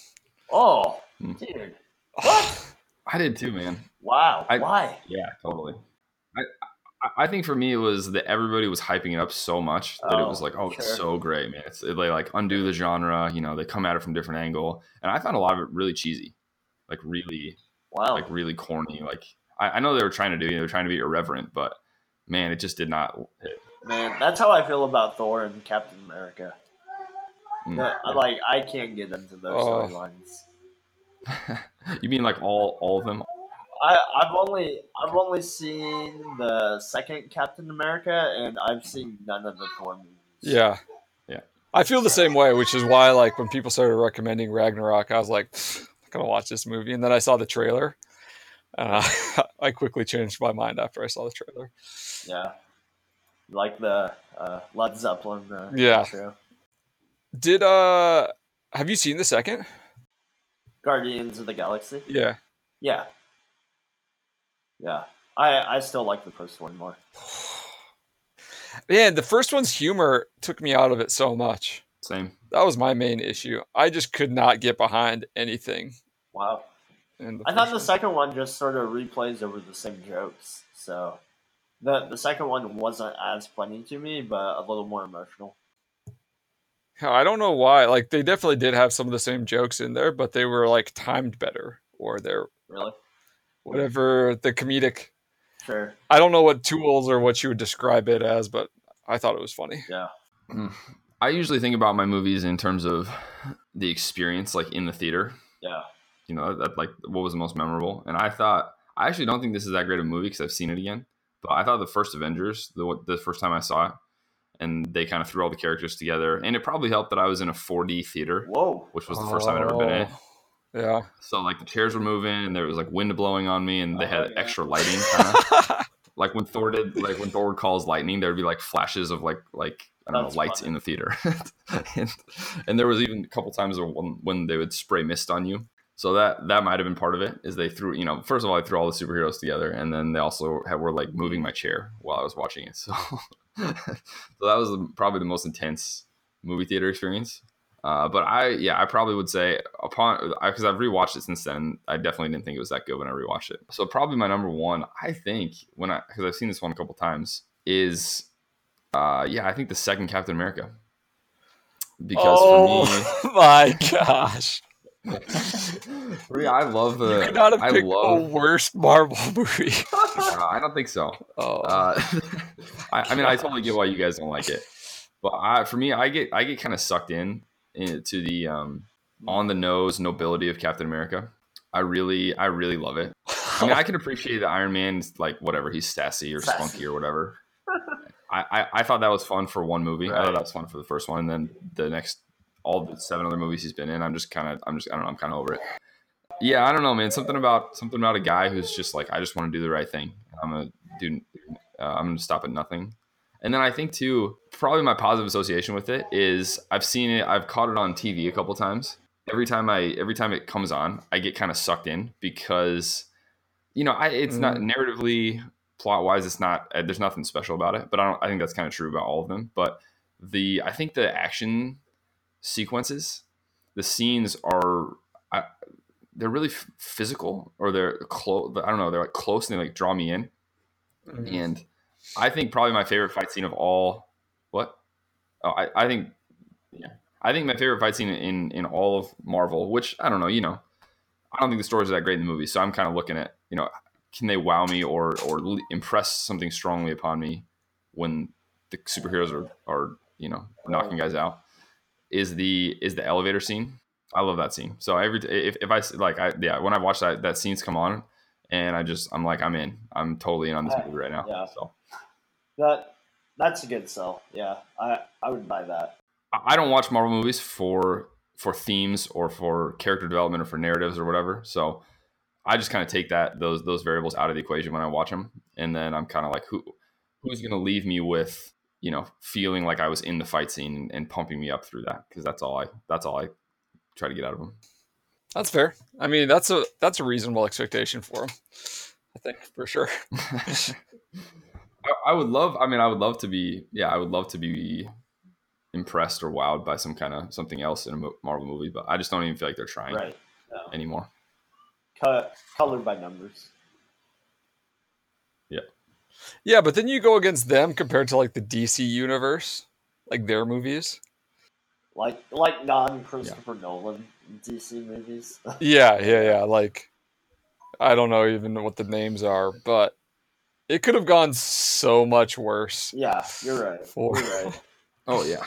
[0.50, 1.32] Oh, Hmm.
[1.34, 1.74] dude.
[2.24, 3.78] I did too, man.
[4.00, 4.46] Wow.
[4.48, 4.98] I- Why?
[5.06, 5.74] Yeah, totally.
[6.36, 6.40] I,
[7.02, 9.98] I I think for me it was that everybody was hyping it up so much
[10.02, 11.62] that it Oh, was like, oh, it's so great, man.
[11.66, 14.82] It's, they like undo the genre, you know, they come at it from different angle,
[15.02, 16.32] and I found a lot of it really cheesy,
[16.88, 17.56] like really,
[17.92, 18.14] Wow.
[18.14, 19.00] like really corny.
[19.04, 19.24] Like
[19.58, 20.98] I, I know they were trying to do, you know, they were trying to be
[20.98, 21.74] irreverent, but
[22.26, 23.60] man, it just did not hit.
[23.84, 26.54] Man, that's how I feel about Thor and Captain America.
[27.66, 27.76] Mm.
[27.76, 29.88] That- I like I can't get into those Oh.
[29.88, 31.58] storylines.
[32.00, 33.22] you mean like all all of them?
[33.82, 39.58] I, I've only I've only seen the second Captain America, and I've seen none of
[39.58, 40.10] the Thor movies.
[40.40, 40.76] Yeah.
[41.28, 41.40] Yeah.
[41.74, 45.18] I feel the same way, which is why like when people started recommending Ragnarok, I
[45.18, 45.56] was like,
[46.12, 46.92] Not gonna watch this movie.
[46.92, 47.96] And then I saw the trailer.
[48.76, 49.02] Uh,
[49.60, 51.70] I quickly changed my mind after I saw the trailer.
[52.26, 52.52] yeah,
[53.50, 55.50] like the uh, Led Zeppelin.
[55.50, 56.00] Uh, Yeah.
[56.00, 56.36] intro.
[57.38, 58.28] Did uh
[58.72, 59.64] have you seen the second?
[60.84, 62.02] Guardians of the Galaxy.
[62.06, 62.36] Yeah.
[62.80, 63.04] Yeah,
[64.80, 65.04] yeah.
[65.36, 66.96] I I still like the first one more.
[68.88, 71.84] Man, the first one's humor took me out of it so much.
[72.02, 72.32] Same.
[72.50, 73.60] That was my main issue.
[73.74, 75.94] I just could not get behind anything.
[76.32, 76.64] Wow.
[77.18, 77.80] In the I thought the one.
[77.80, 80.64] second one just sort of replays over the same jokes.
[80.74, 81.18] So
[81.80, 85.56] the the second one wasn't as funny to me, but a little more emotional.
[87.00, 87.86] I don't know why.
[87.86, 90.68] Like they definitely did have some of the same jokes in there, but they were
[90.68, 92.92] like timed better, or they're Really?
[93.64, 95.08] whatever the comedic.
[95.64, 95.94] Sure.
[96.10, 98.70] I don't know what tools or what you would describe it as, but
[99.06, 99.84] I thought it was funny.
[99.88, 100.08] Yeah.
[100.50, 100.68] Hmm.
[101.22, 103.08] I usually think about my movies in terms of
[103.76, 105.32] the experience, like in the theater.
[105.62, 105.82] Yeah.
[106.26, 108.02] You know, that like what was the most memorable.
[108.06, 110.40] And I thought I actually don't think this is that great of a movie because
[110.40, 111.06] I've seen it again.
[111.42, 113.92] But I thought the first Avengers, the the first time I saw it,
[114.58, 116.38] and they kind of threw all the characters together.
[116.38, 118.88] And it probably helped that I was in a 4D theater, Whoa.
[118.92, 120.08] which was the first time I'd ever been in.
[120.10, 121.00] Oh, Yeah.
[121.20, 123.98] So like the chairs were moving, and there was like wind blowing on me, and
[124.00, 124.40] they Oh, had yeah.
[124.40, 125.00] extra lighting.
[125.16, 125.84] Kinda.
[126.16, 129.38] like when Thor did, like when Thor calls lightning, there'd be like flashes of like
[129.52, 130.68] like I don't That's know lights funny.
[130.68, 131.16] in the theater,
[131.96, 132.10] and,
[132.66, 135.66] and there was even a couple times when when they would spray mist on you.
[135.94, 137.38] So that that might have been part of it.
[137.44, 139.92] Is they threw you know first of all they threw all the superheroes together, and
[139.92, 142.76] then they also had, were like moving my chair while I was watching it.
[143.54, 143.68] So
[144.38, 146.06] so that was probably the most intense
[146.42, 147.42] movie theater experience.
[147.84, 151.78] Uh, but I, yeah, I probably would say upon because I've rewatched it since then.
[151.88, 153.60] I definitely didn't think it was that good when I rewatched it.
[153.70, 156.74] So probably my number one, I think when I because I've seen this one a
[156.76, 158.24] couple times is,
[158.94, 160.70] uh, yeah, I think the second Captain America.
[162.04, 164.62] Because oh my gosh.
[165.04, 167.18] for me, for me, I love the.
[167.18, 168.20] you could not have I picked love.
[168.20, 169.72] a worse Marvel movie.
[169.92, 171.12] Uh, I don't think so.
[171.36, 171.58] Oh.
[171.60, 172.00] Uh,
[172.92, 174.62] I, I mean, I totally get why you guys don't like it,
[175.22, 177.42] but I, for me, I get I get kind of sucked in
[177.74, 178.84] into the um,
[179.26, 181.30] on the nose nobility of Captain America.
[181.72, 183.12] I really, I really love it.
[183.28, 186.56] I mean, I can appreciate the Iron Man's like whatever he's sassy or Sassy.
[186.68, 187.38] spunky or whatever.
[188.32, 190.10] I, I, I thought that was fun for one movie.
[190.10, 192.20] I thought that was fun for the first one, and then the next
[192.64, 194.96] all the seven other movies he's been in, I'm just kind of, I'm just, I
[194.96, 195.60] don't know, I'm kind of over it.
[196.40, 197.10] Yeah, I don't know, man.
[197.10, 199.70] Something about something about a guy who's just like, I just want to do the
[199.70, 200.12] right thing.
[200.42, 201.20] I'm gonna do,
[201.78, 202.94] uh, I'm gonna stop at nothing.
[203.42, 207.26] And then I think too, probably my positive association with it is I've seen it,
[207.26, 208.98] I've caught it on TV a couple times.
[209.30, 213.04] Every time I, every time it comes on, I get kind of sucked in because,
[213.74, 215.42] you know, I it's not narratively
[215.82, 217.88] plot wise, it's not uh, there's nothing special about it.
[217.90, 219.50] But I don't, I think that's kind of true about all of them.
[219.54, 219.80] But
[220.20, 221.78] the I think the action
[222.40, 223.24] sequences,
[223.74, 224.96] the scenes are.
[225.32, 225.44] I,
[226.14, 228.56] they're really f- physical, or they're close.
[228.62, 228.90] I don't know.
[228.90, 230.28] They're like close, and they like draw me in.
[231.26, 231.64] And
[232.16, 234.08] I think probably my favorite fight scene of all.
[234.50, 234.76] What?
[235.42, 236.10] Oh, I, I think,
[236.70, 240.20] yeah, I think my favorite fight scene in in all of Marvel, which I don't
[240.20, 240.60] know, you know,
[241.32, 242.94] I don't think the stories are that great in the movie, so I'm kind of
[242.94, 243.68] looking at, you know,
[244.16, 247.44] can they wow me or or impress something strongly upon me
[247.92, 248.30] when
[248.70, 251.40] the superheroes are are you know knocking guys out?
[252.10, 253.74] Is the is the elevator scene?
[254.14, 254.76] I love that scene.
[254.80, 257.76] So every if, if I like I yeah when I watch that that scenes come
[257.76, 258.04] on
[258.50, 261.26] and I just I'm like I'm in I'm totally in on this movie right now.
[261.28, 261.46] Yeah.
[261.54, 261.72] So
[262.58, 262.96] That
[263.38, 264.22] that's a good sell.
[264.32, 265.98] Yeah, I I would buy that.
[266.32, 270.98] I don't watch Marvel movies for for themes or for character development or for narratives
[270.98, 271.42] or whatever.
[271.44, 271.82] So
[272.44, 274.86] I just kind of take that those those variables out of the equation when I
[274.86, 276.62] watch them, and then I'm kind of like, who
[277.22, 280.50] who's going to leave me with you know feeling like I was in the fight
[280.50, 283.28] scene and, and pumping me up through that because that's all I that's all I
[283.96, 284.54] try to get out of them.
[285.34, 285.74] That's fair.
[285.98, 288.30] I mean, that's a that's a reasonable expectation for him.
[289.16, 289.88] I think for sure.
[291.84, 292.56] I, I would love.
[292.60, 293.66] I mean, I would love to be.
[293.72, 294.88] Yeah, I would love to be
[295.74, 298.96] impressed or wowed by some kind of something else in a Marvel movie, but I
[298.96, 300.16] just don't even feel like they're trying Right.
[300.50, 300.58] No.
[300.72, 301.08] anymore.
[302.02, 303.48] Cut colored by numbers.
[305.48, 305.60] Yeah,
[306.44, 309.66] yeah, but then you go against them compared to like the DC universe,
[310.10, 311.00] like their movies.
[311.94, 314.06] Like like non Christopher Nolan
[314.44, 315.38] DC movies.
[315.60, 316.42] Yeah, yeah, yeah.
[316.44, 316.90] Like
[317.78, 319.96] I don't know even what the names are, but
[320.68, 322.92] it could have gone so much worse.
[322.96, 323.86] yeah, you're right.
[323.86, 324.60] For- You're right.
[325.06, 325.44] Oh yeah,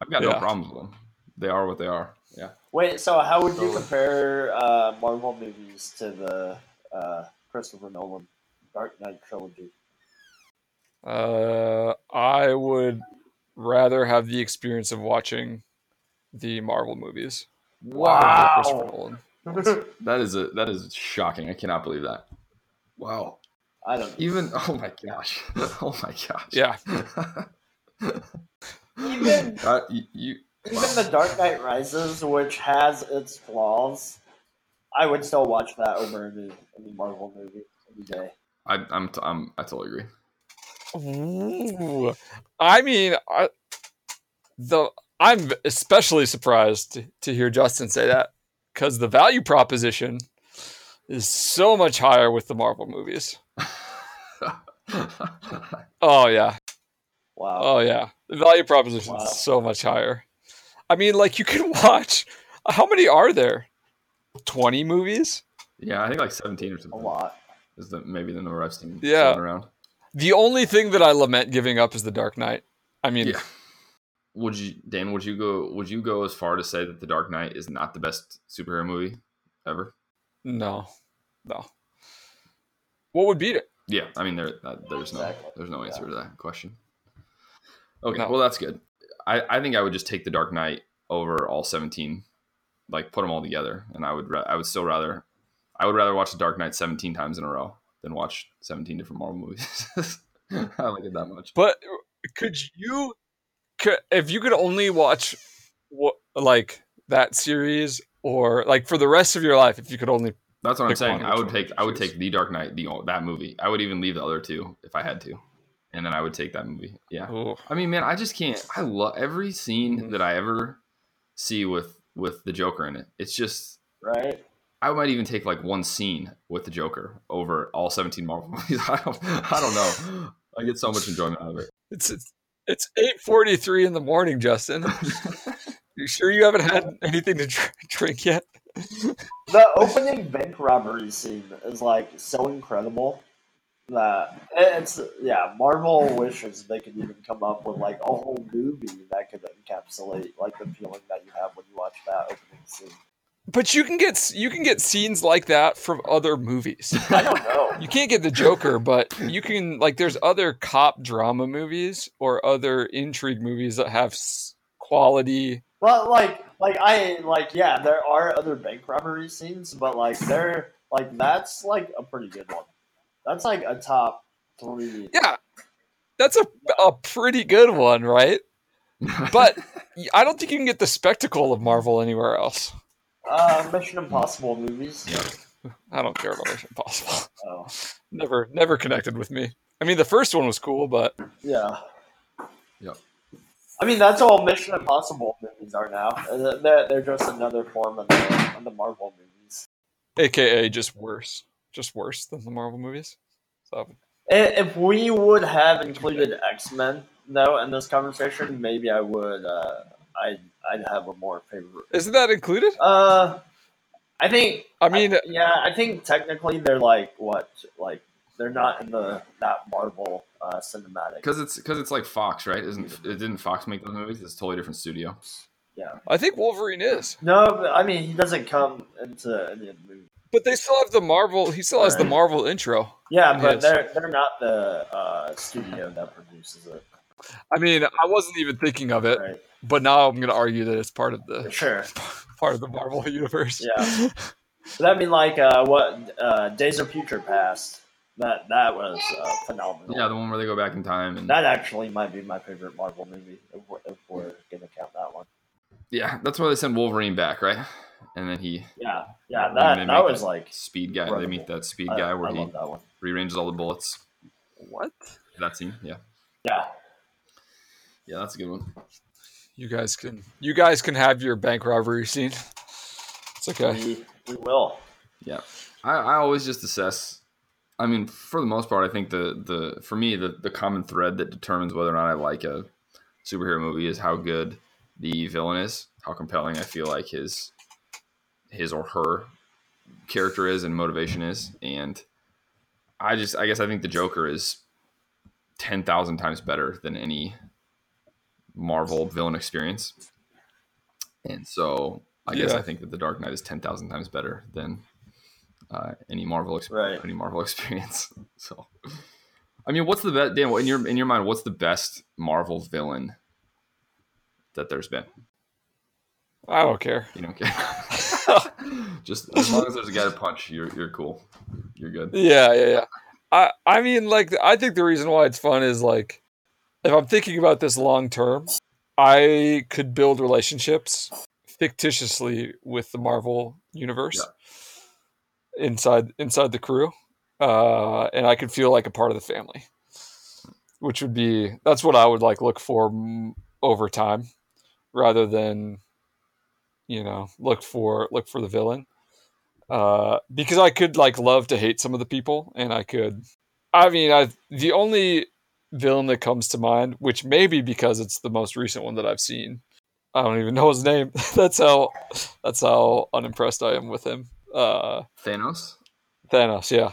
[0.00, 0.94] I've got no problems with them.
[1.36, 2.14] They are what they are.
[2.36, 2.50] Yeah.
[2.72, 3.76] Wait, so how would you Totally.
[3.76, 6.56] compare uh, Marvel movies to the
[6.96, 8.26] uh, Christopher Nolan
[8.72, 9.70] Dark Knight trilogy?
[11.04, 13.00] Uh, I would
[13.56, 15.62] rather have the experience of watching
[16.32, 17.46] the Marvel movies.
[17.86, 19.18] over Christopher Nolan.
[20.04, 21.50] That is a that is shocking.
[21.50, 22.26] I cannot believe that.
[22.96, 23.38] Wow.
[23.86, 24.12] I don't.
[24.18, 25.42] Even oh my gosh.
[25.82, 26.46] Oh my gosh.
[26.52, 26.76] Yeah,
[28.98, 30.34] Even Uh, you, you
[30.66, 34.18] even the Dark Knight Rises, which has its flaws,
[34.96, 38.30] I would still watch that over any, any Marvel movie any day.
[38.66, 40.04] I, I'm t- I'm I totally agree.
[40.96, 42.14] Ooh.
[42.60, 43.48] I mean, I,
[44.58, 48.30] the I'm especially surprised to, to hear Justin say that
[48.74, 50.18] because the value proposition
[51.08, 53.38] is so much higher with the Marvel movies.
[56.04, 56.56] Oh yeah,
[57.36, 57.60] Wow.
[57.62, 59.22] oh yeah, the value proposition Wow.
[59.22, 60.24] is so much higher.
[60.92, 62.26] I mean, like you can watch.
[62.68, 63.66] How many are there?
[64.44, 65.42] Twenty movies.
[65.78, 67.00] yeah, I think like 17 or something.
[67.00, 67.36] a lot.
[67.76, 69.34] is the maybe the number I've seen Yeah.
[69.36, 69.64] around.
[70.14, 72.64] The only thing that I lament giving up is the Dark Knight.
[73.02, 73.40] I mean, Yeah.
[74.34, 75.12] Would you Dan?
[75.12, 75.72] Would you go?
[75.72, 78.40] Would you go as far to say that The Dark Knight is not the best
[78.48, 79.16] superhero movie
[79.66, 79.94] ever?
[80.44, 80.86] no,
[81.44, 81.64] no.
[83.12, 83.68] What would beat it?
[83.88, 86.08] Yeah, I mean there uh, there's no there's no answer Yeah.
[86.10, 86.76] to that question.
[88.04, 88.30] Okay, No.
[88.30, 88.80] well that's good.
[89.26, 92.24] I, I think I would just take the Dark Knight over all 17,
[92.90, 95.24] like put them all together, and I would ra- I would still rather
[95.78, 98.96] I would rather watch the Dark Knight 17 times in a row than watch 17
[98.98, 99.86] different Marvel movies.
[100.78, 101.54] I like it that much.
[101.54, 101.76] But
[102.36, 103.14] could you,
[103.78, 105.34] could, if you could only watch
[105.88, 110.08] what like that series, or like for the rest of your life, if you could
[110.08, 111.22] only, That's what I'm saying.
[111.22, 113.56] I would take I would take the Dark Knight, the that movie.
[113.58, 115.38] I would even leave the other two if I had to,
[115.92, 116.96] and then I would take that movie.
[117.10, 117.28] Yeah.
[117.30, 118.64] oh, I mean, man, I just can't.
[118.76, 120.10] I love every scene Mhm.
[120.12, 120.78] that I ever
[121.36, 123.06] see with with the Joker in it.
[123.18, 124.44] It's just right?
[124.82, 128.80] I might even take like one scene with the Joker over all 17 Marvel movies.
[128.88, 130.30] I don't, I don't know.
[130.58, 131.70] I get so much enjoyment out of it.
[131.90, 132.32] it's it's
[132.66, 134.84] it's eight forty three in the morning, Justin.
[135.94, 137.46] You sure you haven't had anything to
[137.90, 138.44] drink yet?
[138.74, 143.22] The opening bank robbery scene is like so incredible
[143.88, 145.54] that it's yeah.
[145.58, 150.32] Marvel wishes they could even come up with like a whole movie that could encapsulate
[150.38, 152.88] like the feeling that you have when you watch that opening scene.
[153.48, 156.96] But you can get you can get scenes like that from other movies.
[157.10, 157.70] I don't know.
[157.80, 162.44] You can't get the Joker, but you can like there's other cop drama movies or
[162.46, 164.14] other intrigue movies that have
[164.78, 165.62] quality.
[165.80, 170.72] Well, like, like I like, yeah, there are other bank robbery scenes, but like, they're
[170.92, 172.64] like that's like a pretty good one.
[173.26, 174.24] That's like a top
[174.60, 175.08] three.
[175.12, 175.36] Yeah,
[176.18, 176.46] that's a
[176.82, 178.40] a pretty good one, right?
[179.32, 179.58] But
[180.14, 182.72] I don't think you can get the spectacle of Marvel anywhere else.
[183.28, 185.06] Uh, Mission Impossible movies.
[185.10, 185.70] yeah.
[185.90, 187.28] I don't care about Mission Impossible.
[187.46, 187.66] Oh,
[188.12, 189.50] Never never connected with me.
[189.80, 191.78] I mean, the first one was cool, but yeah.
[192.80, 192.96] Yep.
[193.80, 196.08] I mean, that's all Mission Impossible movies are now.
[196.08, 199.66] Uh, They're, they're just another form of the, of the Marvel movies.
[200.18, 201.42] AKA just worse,
[201.72, 203.16] just worse than the Marvel movies.
[203.64, 203.88] So
[204.28, 209.44] If we would have included X Men though in this conversation, maybe I would.
[209.44, 209.74] Uh,
[210.16, 210.36] I
[210.70, 211.86] I'd have a more favorite.
[211.92, 212.72] isn't that included?
[212.78, 213.38] Uh,
[214.20, 218.02] I think I mean, yeah, I think technically they're like what, like
[218.38, 221.16] they're not in the that Marvel uh, cinematic.
[221.16, 222.62] Because it's because it's like Fox, right?
[222.62, 224.20] Isn't it didn't Fox make those movies?
[224.20, 225.16] It's a totally different studio.
[225.74, 229.94] Yeah, I think Wolverine is, no, I mean he doesn't come into any of the
[229.94, 230.08] movie.
[230.32, 231.50] But they still have the Marvel.
[231.50, 232.92] He still has the Marvel intro.
[233.10, 233.62] Yeah, but Yes.
[233.62, 236.82] they're they're not the uh, studio that produces it.
[237.54, 239.40] I mean, I wasn't even thinking of it, Right?
[239.62, 241.84] but now I'm going to argue that it's part of the Sure.
[242.38, 243.64] part of the Marvel universe.
[243.64, 244.08] Yeah.
[244.78, 247.80] But I mean, like uh, what uh, Days of Future Past.
[248.18, 249.96] That that was uh, phenomenal.
[249.96, 252.38] Yeah, the one where they go back in time and that actually might be my
[252.38, 255.24] favorite Marvel movie if we're, if we're gonna count that one.
[255.90, 257.56] yeah, that's why they sent Wolverine back, right?
[258.16, 261.08] And then he Yeah, yeah, And that they that was like speed guy.
[261.18, 262.80] They meet that speed I, guy where I he love that one.
[263.00, 263.98] rearranges all the bullets.
[264.56, 264.92] What?
[265.40, 265.96] That scene, yeah,
[266.44, 266.64] Yeah,
[268.06, 268.72] yeah, that's a good one.
[269.56, 272.32] You guys can you guys can have your bank robbery scene.
[273.36, 273.72] It's okay.
[273.72, 274.78] we we will.
[275.24, 275.40] Yeah,
[275.82, 277.20] I, I always just assess.
[277.78, 280.84] I mean, for the most part, I think the the for me the the common
[280.84, 282.64] thread that determines whether or not I like a
[283.24, 284.58] superhero movie is how good
[284.98, 287.52] the villain is, how compelling I feel like his
[288.52, 289.24] his or her
[290.08, 292.00] character is and motivation is, and
[293.00, 294.58] I just I guess I think the Joker is
[295.58, 297.34] ten thousand times better than any
[298.54, 299.94] Marvel villain experience,
[301.24, 304.44] and so I guess I think that the Dark Knight is ten thousand times better
[304.54, 304.82] than
[305.70, 307.00] uh, any Marvel exp- Right.
[307.02, 308.12] any Marvel experience.
[308.36, 308.66] So,
[309.66, 310.36] I mean, what's the best?
[310.36, 313.16] Dan, in your in your mind, what's the best Marvel villain
[314.54, 315.04] that there's been?
[316.48, 317.06] I don't care.
[317.14, 317.52] You don't care.
[319.04, 321.24] Just as long as there's a guy to punch, you're you're cool.
[321.74, 322.10] You're good.
[322.12, 322.84] Yeah, yeah, yeah.
[323.30, 326.22] I I mean, like, I think the reason why it's fun is like,
[326.84, 328.46] if I'm thinking about this long term,
[328.98, 331.10] I could build relationships
[331.46, 334.24] fictitiously with the Marvel universe
[335.56, 336.90] inside inside the crew,
[337.40, 339.64] uh, and I could feel like a part of the family,
[340.80, 342.92] which would be that's what I would like look for
[343.62, 344.24] over time,
[344.92, 345.78] rather than,
[346.88, 348.86] you know, look for look for the villain
[349.70, 353.22] uh, because I could like love to hate some of the people, and I could.
[353.72, 355.26] I mean, I the only
[355.72, 359.06] villain that comes to mind, which may be because it's the most recent one that
[359.06, 359.62] I've seen.
[360.14, 361.10] I don't even know his name.
[361.34, 361.90] that's how
[362.44, 364.28] that's how unimpressed I am with him.
[364.54, 365.76] Uh, Thanos.
[366.30, 366.90] Thanos, yeah,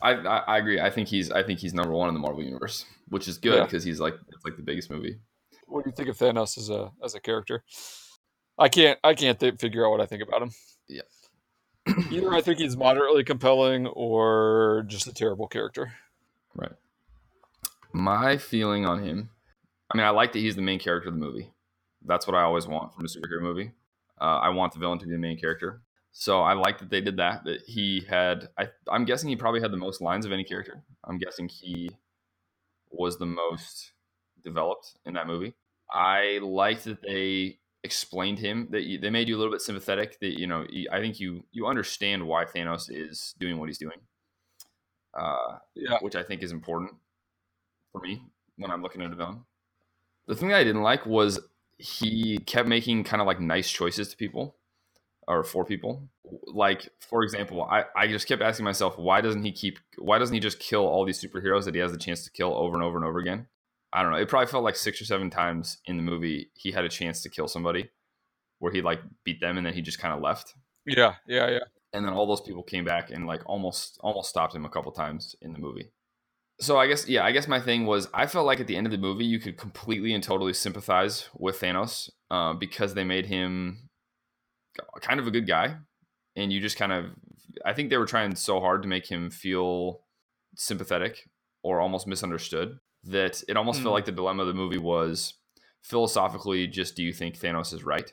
[0.00, 0.80] I, I I agree.
[0.80, 3.54] I think he's I think he's number one in the Marvel universe, which is good
[3.56, 3.64] Yeah.
[3.64, 5.16] because he's like it's like the biggest movie.
[5.66, 7.64] What do you think of Thanos as a as a character?
[8.58, 10.50] I can't I can't th- figure out what I think about him.
[10.88, 11.02] Yeah.
[12.10, 15.92] Either I think he's moderately compelling or just a terrible character.
[16.54, 16.72] Right.
[17.92, 19.30] My feeling on him,
[19.90, 21.52] I mean, I like that he's the main character of the movie.
[22.04, 23.72] That's what I always want from a superhero movie.
[24.20, 25.82] Uh, I want the villain to be the main character.
[26.12, 27.44] So I like that they did that.
[27.44, 30.82] That he had, I, I'm guessing he probably had the most lines of any character.
[31.04, 31.90] I'm guessing he
[32.90, 33.92] was the most
[34.42, 35.54] developed in that movie.
[35.90, 40.18] I liked that they explained him that you, they made you a little bit sympathetic.
[40.20, 43.98] That you know, I think you you understand why Thanos is doing what he's doing.
[45.14, 45.98] Uh, Yeah.
[46.00, 46.92] which I think is important
[47.92, 48.22] for me
[48.56, 49.44] when I'm looking at a villain.
[50.26, 51.40] The thing that I didn't like was
[51.78, 54.56] he kept making kind of like nice choices to people
[55.26, 56.08] or for people.
[56.46, 60.34] Like, for example, I, I just kept asking myself, why doesn't he keep, why doesn't
[60.34, 62.82] he just kill all these superheroes that he has the chance to kill over and
[62.82, 63.46] over and over again?
[63.96, 64.18] I don't know.
[64.18, 67.22] It probably felt like six or seven times in the movie he had a chance
[67.22, 67.88] to kill somebody
[68.58, 70.52] where he like beat them and then he just kind of left.
[70.84, 71.64] Yeah, yeah, yeah.
[71.94, 74.92] And then all those people came back and like almost almost stopped him a couple
[74.92, 75.92] times in the movie.
[76.60, 78.86] So I guess yeah, I guess my thing was I felt like at the end
[78.86, 83.24] of the movie you could completely and totally sympathize with Thanos uh, because they made
[83.24, 83.88] him
[85.00, 85.74] kind of a good guy,
[86.36, 87.06] and you just kind of
[87.64, 90.00] I think they were trying so hard to make him feel
[90.54, 91.30] sympathetic
[91.62, 92.78] or almost misunderstood
[93.10, 93.96] that it almost felt Mm.
[93.96, 95.34] like the dilemma of the movie was
[95.82, 98.12] philosophically just do you think Thanos is right?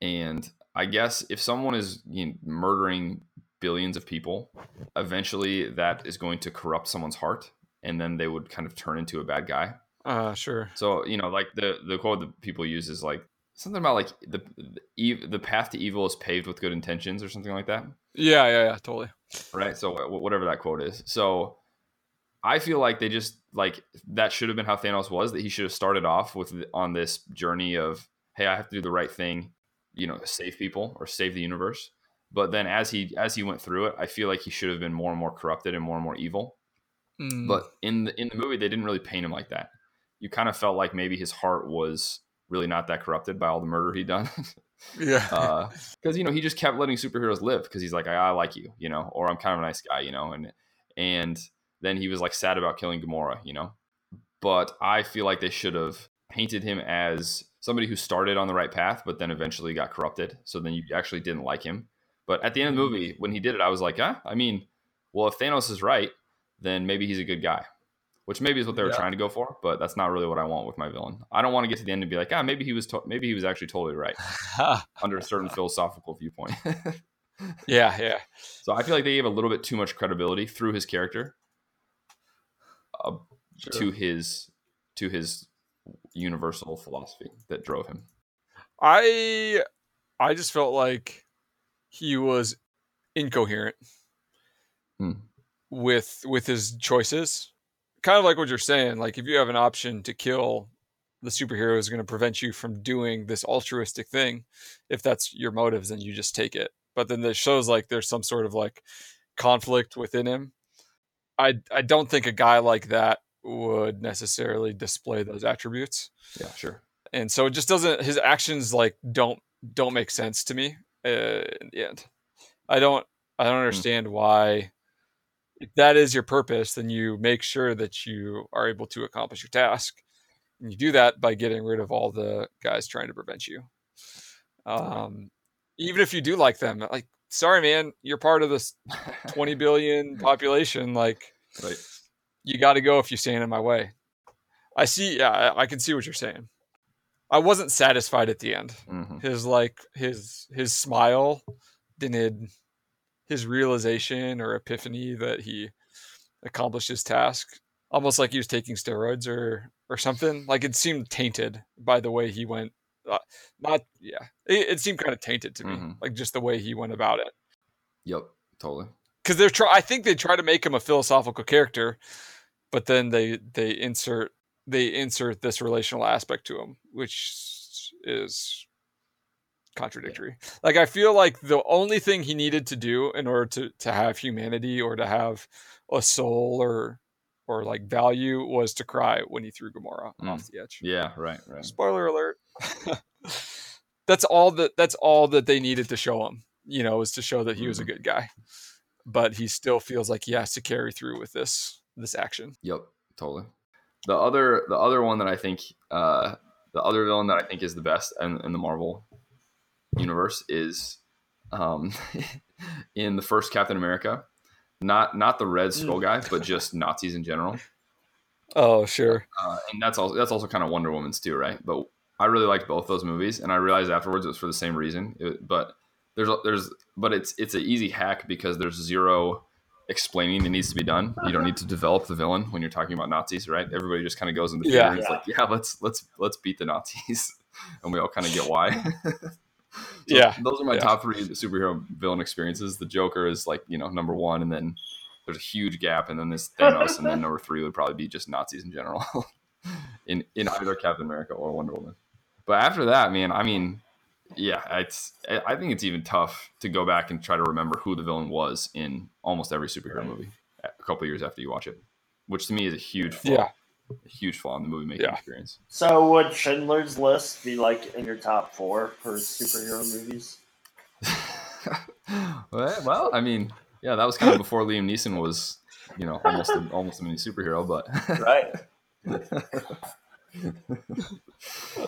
[0.00, 3.22] And I guess if someone is you know, murdering
[3.60, 4.50] billions of people,
[4.96, 7.50] eventually that is going to corrupt someone's heart,
[7.82, 9.74] and then they would kind of turn into a bad guy.
[10.04, 10.70] Uh, sure.
[10.74, 13.24] So you know, like the the quote that people use is like
[13.54, 14.40] something about like the
[14.96, 17.84] the, the path to evil is paved with good intentions or something like that,
[18.14, 18.76] Yeah, yeah, yeah.
[18.82, 19.08] Totally.
[19.52, 19.76] right?
[19.76, 21.02] So whatever that quote is.
[21.06, 21.56] So
[22.42, 23.82] I feel like they just like
[24.12, 25.32] that should have been how Thanos was.
[25.32, 28.76] That he should have started off with on this journey of hey, I have to
[28.76, 29.52] do the right thing,
[29.94, 31.90] you know, save people or save the universe.
[32.30, 34.80] But then as he as he went through it, I feel like he should have
[34.80, 36.56] been more and more corrupted and more and more evil.
[37.20, 37.48] Mm.
[37.48, 39.70] But in the in the movie, they didn't really paint him like that.
[40.20, 43.60] You kind of felt like maybe his heart was really not that corrupted by all
[43.60, 44.28] the murder he'd done.
[44.98, 45.68] yeah,
[46.02, 48.56] because you know he just kept letting superheroes live because he's like I, I like
[48.56, 50.52] you you know or i'm kind of a nice guy you know and
[50.96, 51.38] and
[51.80, 53.72] then he was like sad about killing Gamora you know?
[54.40, 58.54] But i feel like they should have painted him as somebody who started on the
[58.54, 60.38] right path but then eventually got corrupted.
[60.44, 61.88] So then you actually didn't like him.
[62.26, 64.20] But at the end of the movie when he did it i was like ah
[64.26, 64.66] i mean
[65.14, 66.10] well if thanos is right
[66.60, 67.64] then maybe he's a good guy
[68.26, 68.96] which maybe is what they were Yeah.
[68.96, 71.20] trying to go for but that's not really what i want with my villain.
[71.32, 72.86] I don't want to get to the end and be like ah maybe he was
[72.88, 74.14] to- maybe he was actually totally right
[75.02, 76.52] under a certain philosophical viewpoint.
[77.66, 78.18] yeah, yeah.
[78.62, 81.36] so I feel like they gave a little bit too much credibility through his character
[83.04, 83.16] uh,
[83.56, 83.72] Sure.
[83.72, 84.50] to his
[84.96, 85.48] to his
[86.14, 88.04] universal philosophy that drove him.
[88.80, 89.64] I
[90.20, 91.26] I just felt like
[91.88, 92.56] he was
[93.16, 93.76] incoherent
[94.98, 95.12] Hmm.
[95.70, 97.52] with with his choices.
[98.02, 98.98] Kind of like what you're saying.
[98.98, 100.68] Like if you have an option to kill
[101.22, 104.44] the superhero is going to prevent you from doing this altruistic thing,
[104.88, 106.70] if that's your motives, then you just take it.
[106.94, 108.82] But then it shows like there's some sort of like
[109.36, 110.52] conflict within him.
[111.38, 116.10] I I don't think a guy like that would necessarily display those attributes.
[116.40, 116.82] Yeah, sure.
[117.12, 119.38] and so it just doesn't his actions like don't
[119.74, 120.76] don't make sense to me
[121.06, 122.04] uh, in the end.
[122.68, 123.06] I don't
[123.38, 124.72] i don't understand why
[125.60, 129.42] if that is your purpose then you make sure that you are able to accomplish
[129.42, 130.02] your task.
[130.60, 133.62] And you do that by getting rid of all the guys trying to prevent you.
[134.66, 135.30] Um
[135.78, 138.74] even if you do like them like sorry man you're part of this
[139.28, 141.22] 20 billion population like
[141.62, 141.76] Right.
[142.44, 143.90] you got to go if you stand in my way.
[144.76, 145.18] I see.
[145.18, 146.48] Yeah, I, I can see what you're saying.
[147.30, 148.72] I wasn't satisfied at the end.
[148.88, 151.42] hmm His like his his smile
[151.98, 152.50] didn't
[153.26, 155.70] his realization or epiphany that he
[156.44, 157.48] accomplished his task.
[157.90, 160.44] Almost like he was taking steroids or or something.
[160.46, 162.72] Like it seemed tainted by the way he went.
[163.10, 163.18] Uh,
[163.60, 164.18] not yeah.
[164.46, 165.74] It, it seemed kind of tainted to me.
[165.74, 165.96] Mhm.
[166.02, 167.28] Like just the way he went about it
[168.04, 168.22] Yep.
[168.58, 168.86] Totally.
[169.22, 169.72] because they're try.
[169.72, 171.98] I think they try to make him a philosophical character,
[172.72, 174.32] but then they they insert
[174.66, 178.66] they insert this relational aspect to him, which is
[179.76, 180.36] contradictory.
[180.62, 183.92] Like I feel like the only thing he needed to do in order to to
[183.92, 185.46] have humanity or to have
[185.92, 186.98] a soul or
[187.46, 190.28] or like value was to cry when he threw Gamora Mm.
[190.28, 190.80] off the edge.
[190.82, 191.12] Yeah.
[191.16, 191.40] Right.
[191.46, 191.64] Right.
[191.64, 192.38] Spoiler alert.
[194.06, 196.44] that's all that that's all that they needed to show him.
[196.64, 198.30] You know, was to show that he was a good guy.
[199.06, 202.56] But he still feels like he has to carry through with this this action.
[202.62, 202.80] Yep,
[203.16, 203.44] totally.
[204.06, 206.36] The other the other one that I think uh
[206.74, 209.06] the other villain that I think is the best in, in the Marvel
[209.96, 210.98] universe is
[211.52, 211.92] um
[212.94, 214.24] in the first Captain America.
[214.80, 217.58] Not not the Red Skull guy, but just Nazis in general.
[218.56, 219.26] Oh, sure.
[219.42, 221.58] uh, and that's also that's also kind of Wonder Woman's too, right?
[221.64, 221.84] But
[222.18, 224.74] I really liked both those movies, and I realized afterwards it was for the same
[224.76, 225.16] reason.
[225.20, 225.72] It- but
[226.16, 229.44] there's there's but it's it's an easy hack because there's zero
[229.88, 231.14] explaining that needs to be done.
[231.24, 233.66] You don't need to develop the villain when you're talking about Nazis, right?
[233.72, 234.90] Everybody just kind of goes in the theater Yeah.
[234.90, 237.34] and it's like, yeah, let's let's let's beat the Nazis,
[237.82, 238.84] and we all kind of get why.
[240.08, 240.80] So Yeah, those are my yeah.
[240.80, 242.78] top three superhero villain experiences.
[242.78, 244.74] The Joker is like you know number one, and then
[245.26, 248.08] there's a huge gap, and then this Thanos, and then number three would probably be
[248.08, 249.04] just Nazis in general,
[250.06, 251.94] in in either Captain America or Wonder Woman.
[252.48, 253.82] But after that, man, I mean,
[254.34, 257.78] yeah, it's I I think it's even tough to go back and try to remember
[257.78, 260.30] who the villain was in almost every superhero movie
[260.64, 261.78] a couple years after you watch it,
[262.26, 263.48] which to me is a huge flaw, Yeah.
[264.02, 265.12] a huge flaw in the movie making Yeah.
[265.12, 265.58] experience.
[265.68, 270.38] So would Schindler's List be like in your top four for superhero movies?
[272.50, 275.58] well, well, I mean, yeah, that was kind of before Liam Neeson was,
[275.98, 277.86] you know, almost a, almost a mini superhero, but
[278.18, 278.54] Right.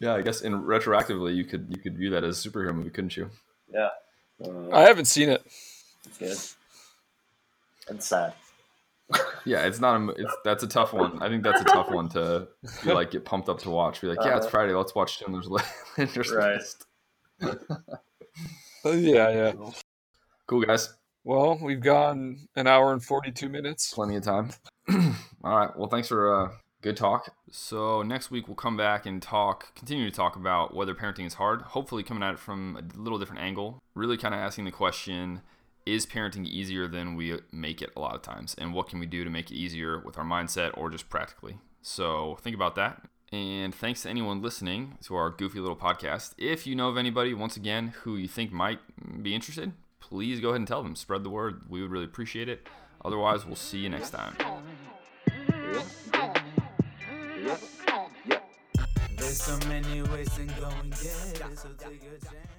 [0.00, 2.90] yeah, I guess in retroactively you could you could view that as a superhero movie,
[2.90, 3.30] couldn't you?
[3.76, 3.88] Uh,
[4.72, 5.42] I haven't seen it.
[6.06, 6.38] it's good.
[7.90, 8.34] And sad.
[9.46, 11.22] Yeah, it's not a it's that's a tough one.
[11.22, 12.48] I think that's a tough one to
[12.84, 14.00] be like get pumped up to watch.
[14.02, 14.50] Be like, yeah, it's Uh-huh.
[14.50, 15.62] Friday, let's watch Schindler's Li-
[15.96, 16.60] Schindler's Right.
[18.84, 19.52] Uh, yeah, yeah.
[20.46, 23.92] Cool guys, Well, we've gone an hour and 42 minutes.
[23.92, 24.50] plenty of time.
[25.42, 26.50] All right, well, thanks for uh,
[26.82, 27.34] good talk.
[27.50, 31.34] So next week we'll come back and talk, continue to talk about whether parenting is
[31.34, 31.62] hard.
[31.62, 33.82] Hopefully, coming at it from a little different angle.
[33.94, 35.42] Really, kind of asking the question:
[35.86, 39.06] Is parenting easier than we make it a lot of times, and what can we
[39.06, 41.58] do to make it easier with our mindset or just practically?
[41.82, 43.02] So think about that.
[43.30, 46.32] And thanks to anyone listening to our goofy little podcast.
[46.38, 48.80] If you know of anybody, once again, who you think might
[49.22, 50.96] be interested, please go ahead and tell them.
[50.96, 51.62] Spread the word.
[51.68, 52.66] We would really appreciate it.
[53.04, 54.34] Otherwise, we'll see you next time.
[59.16, 62.57] There's so many ways to go and get it, so take your chance.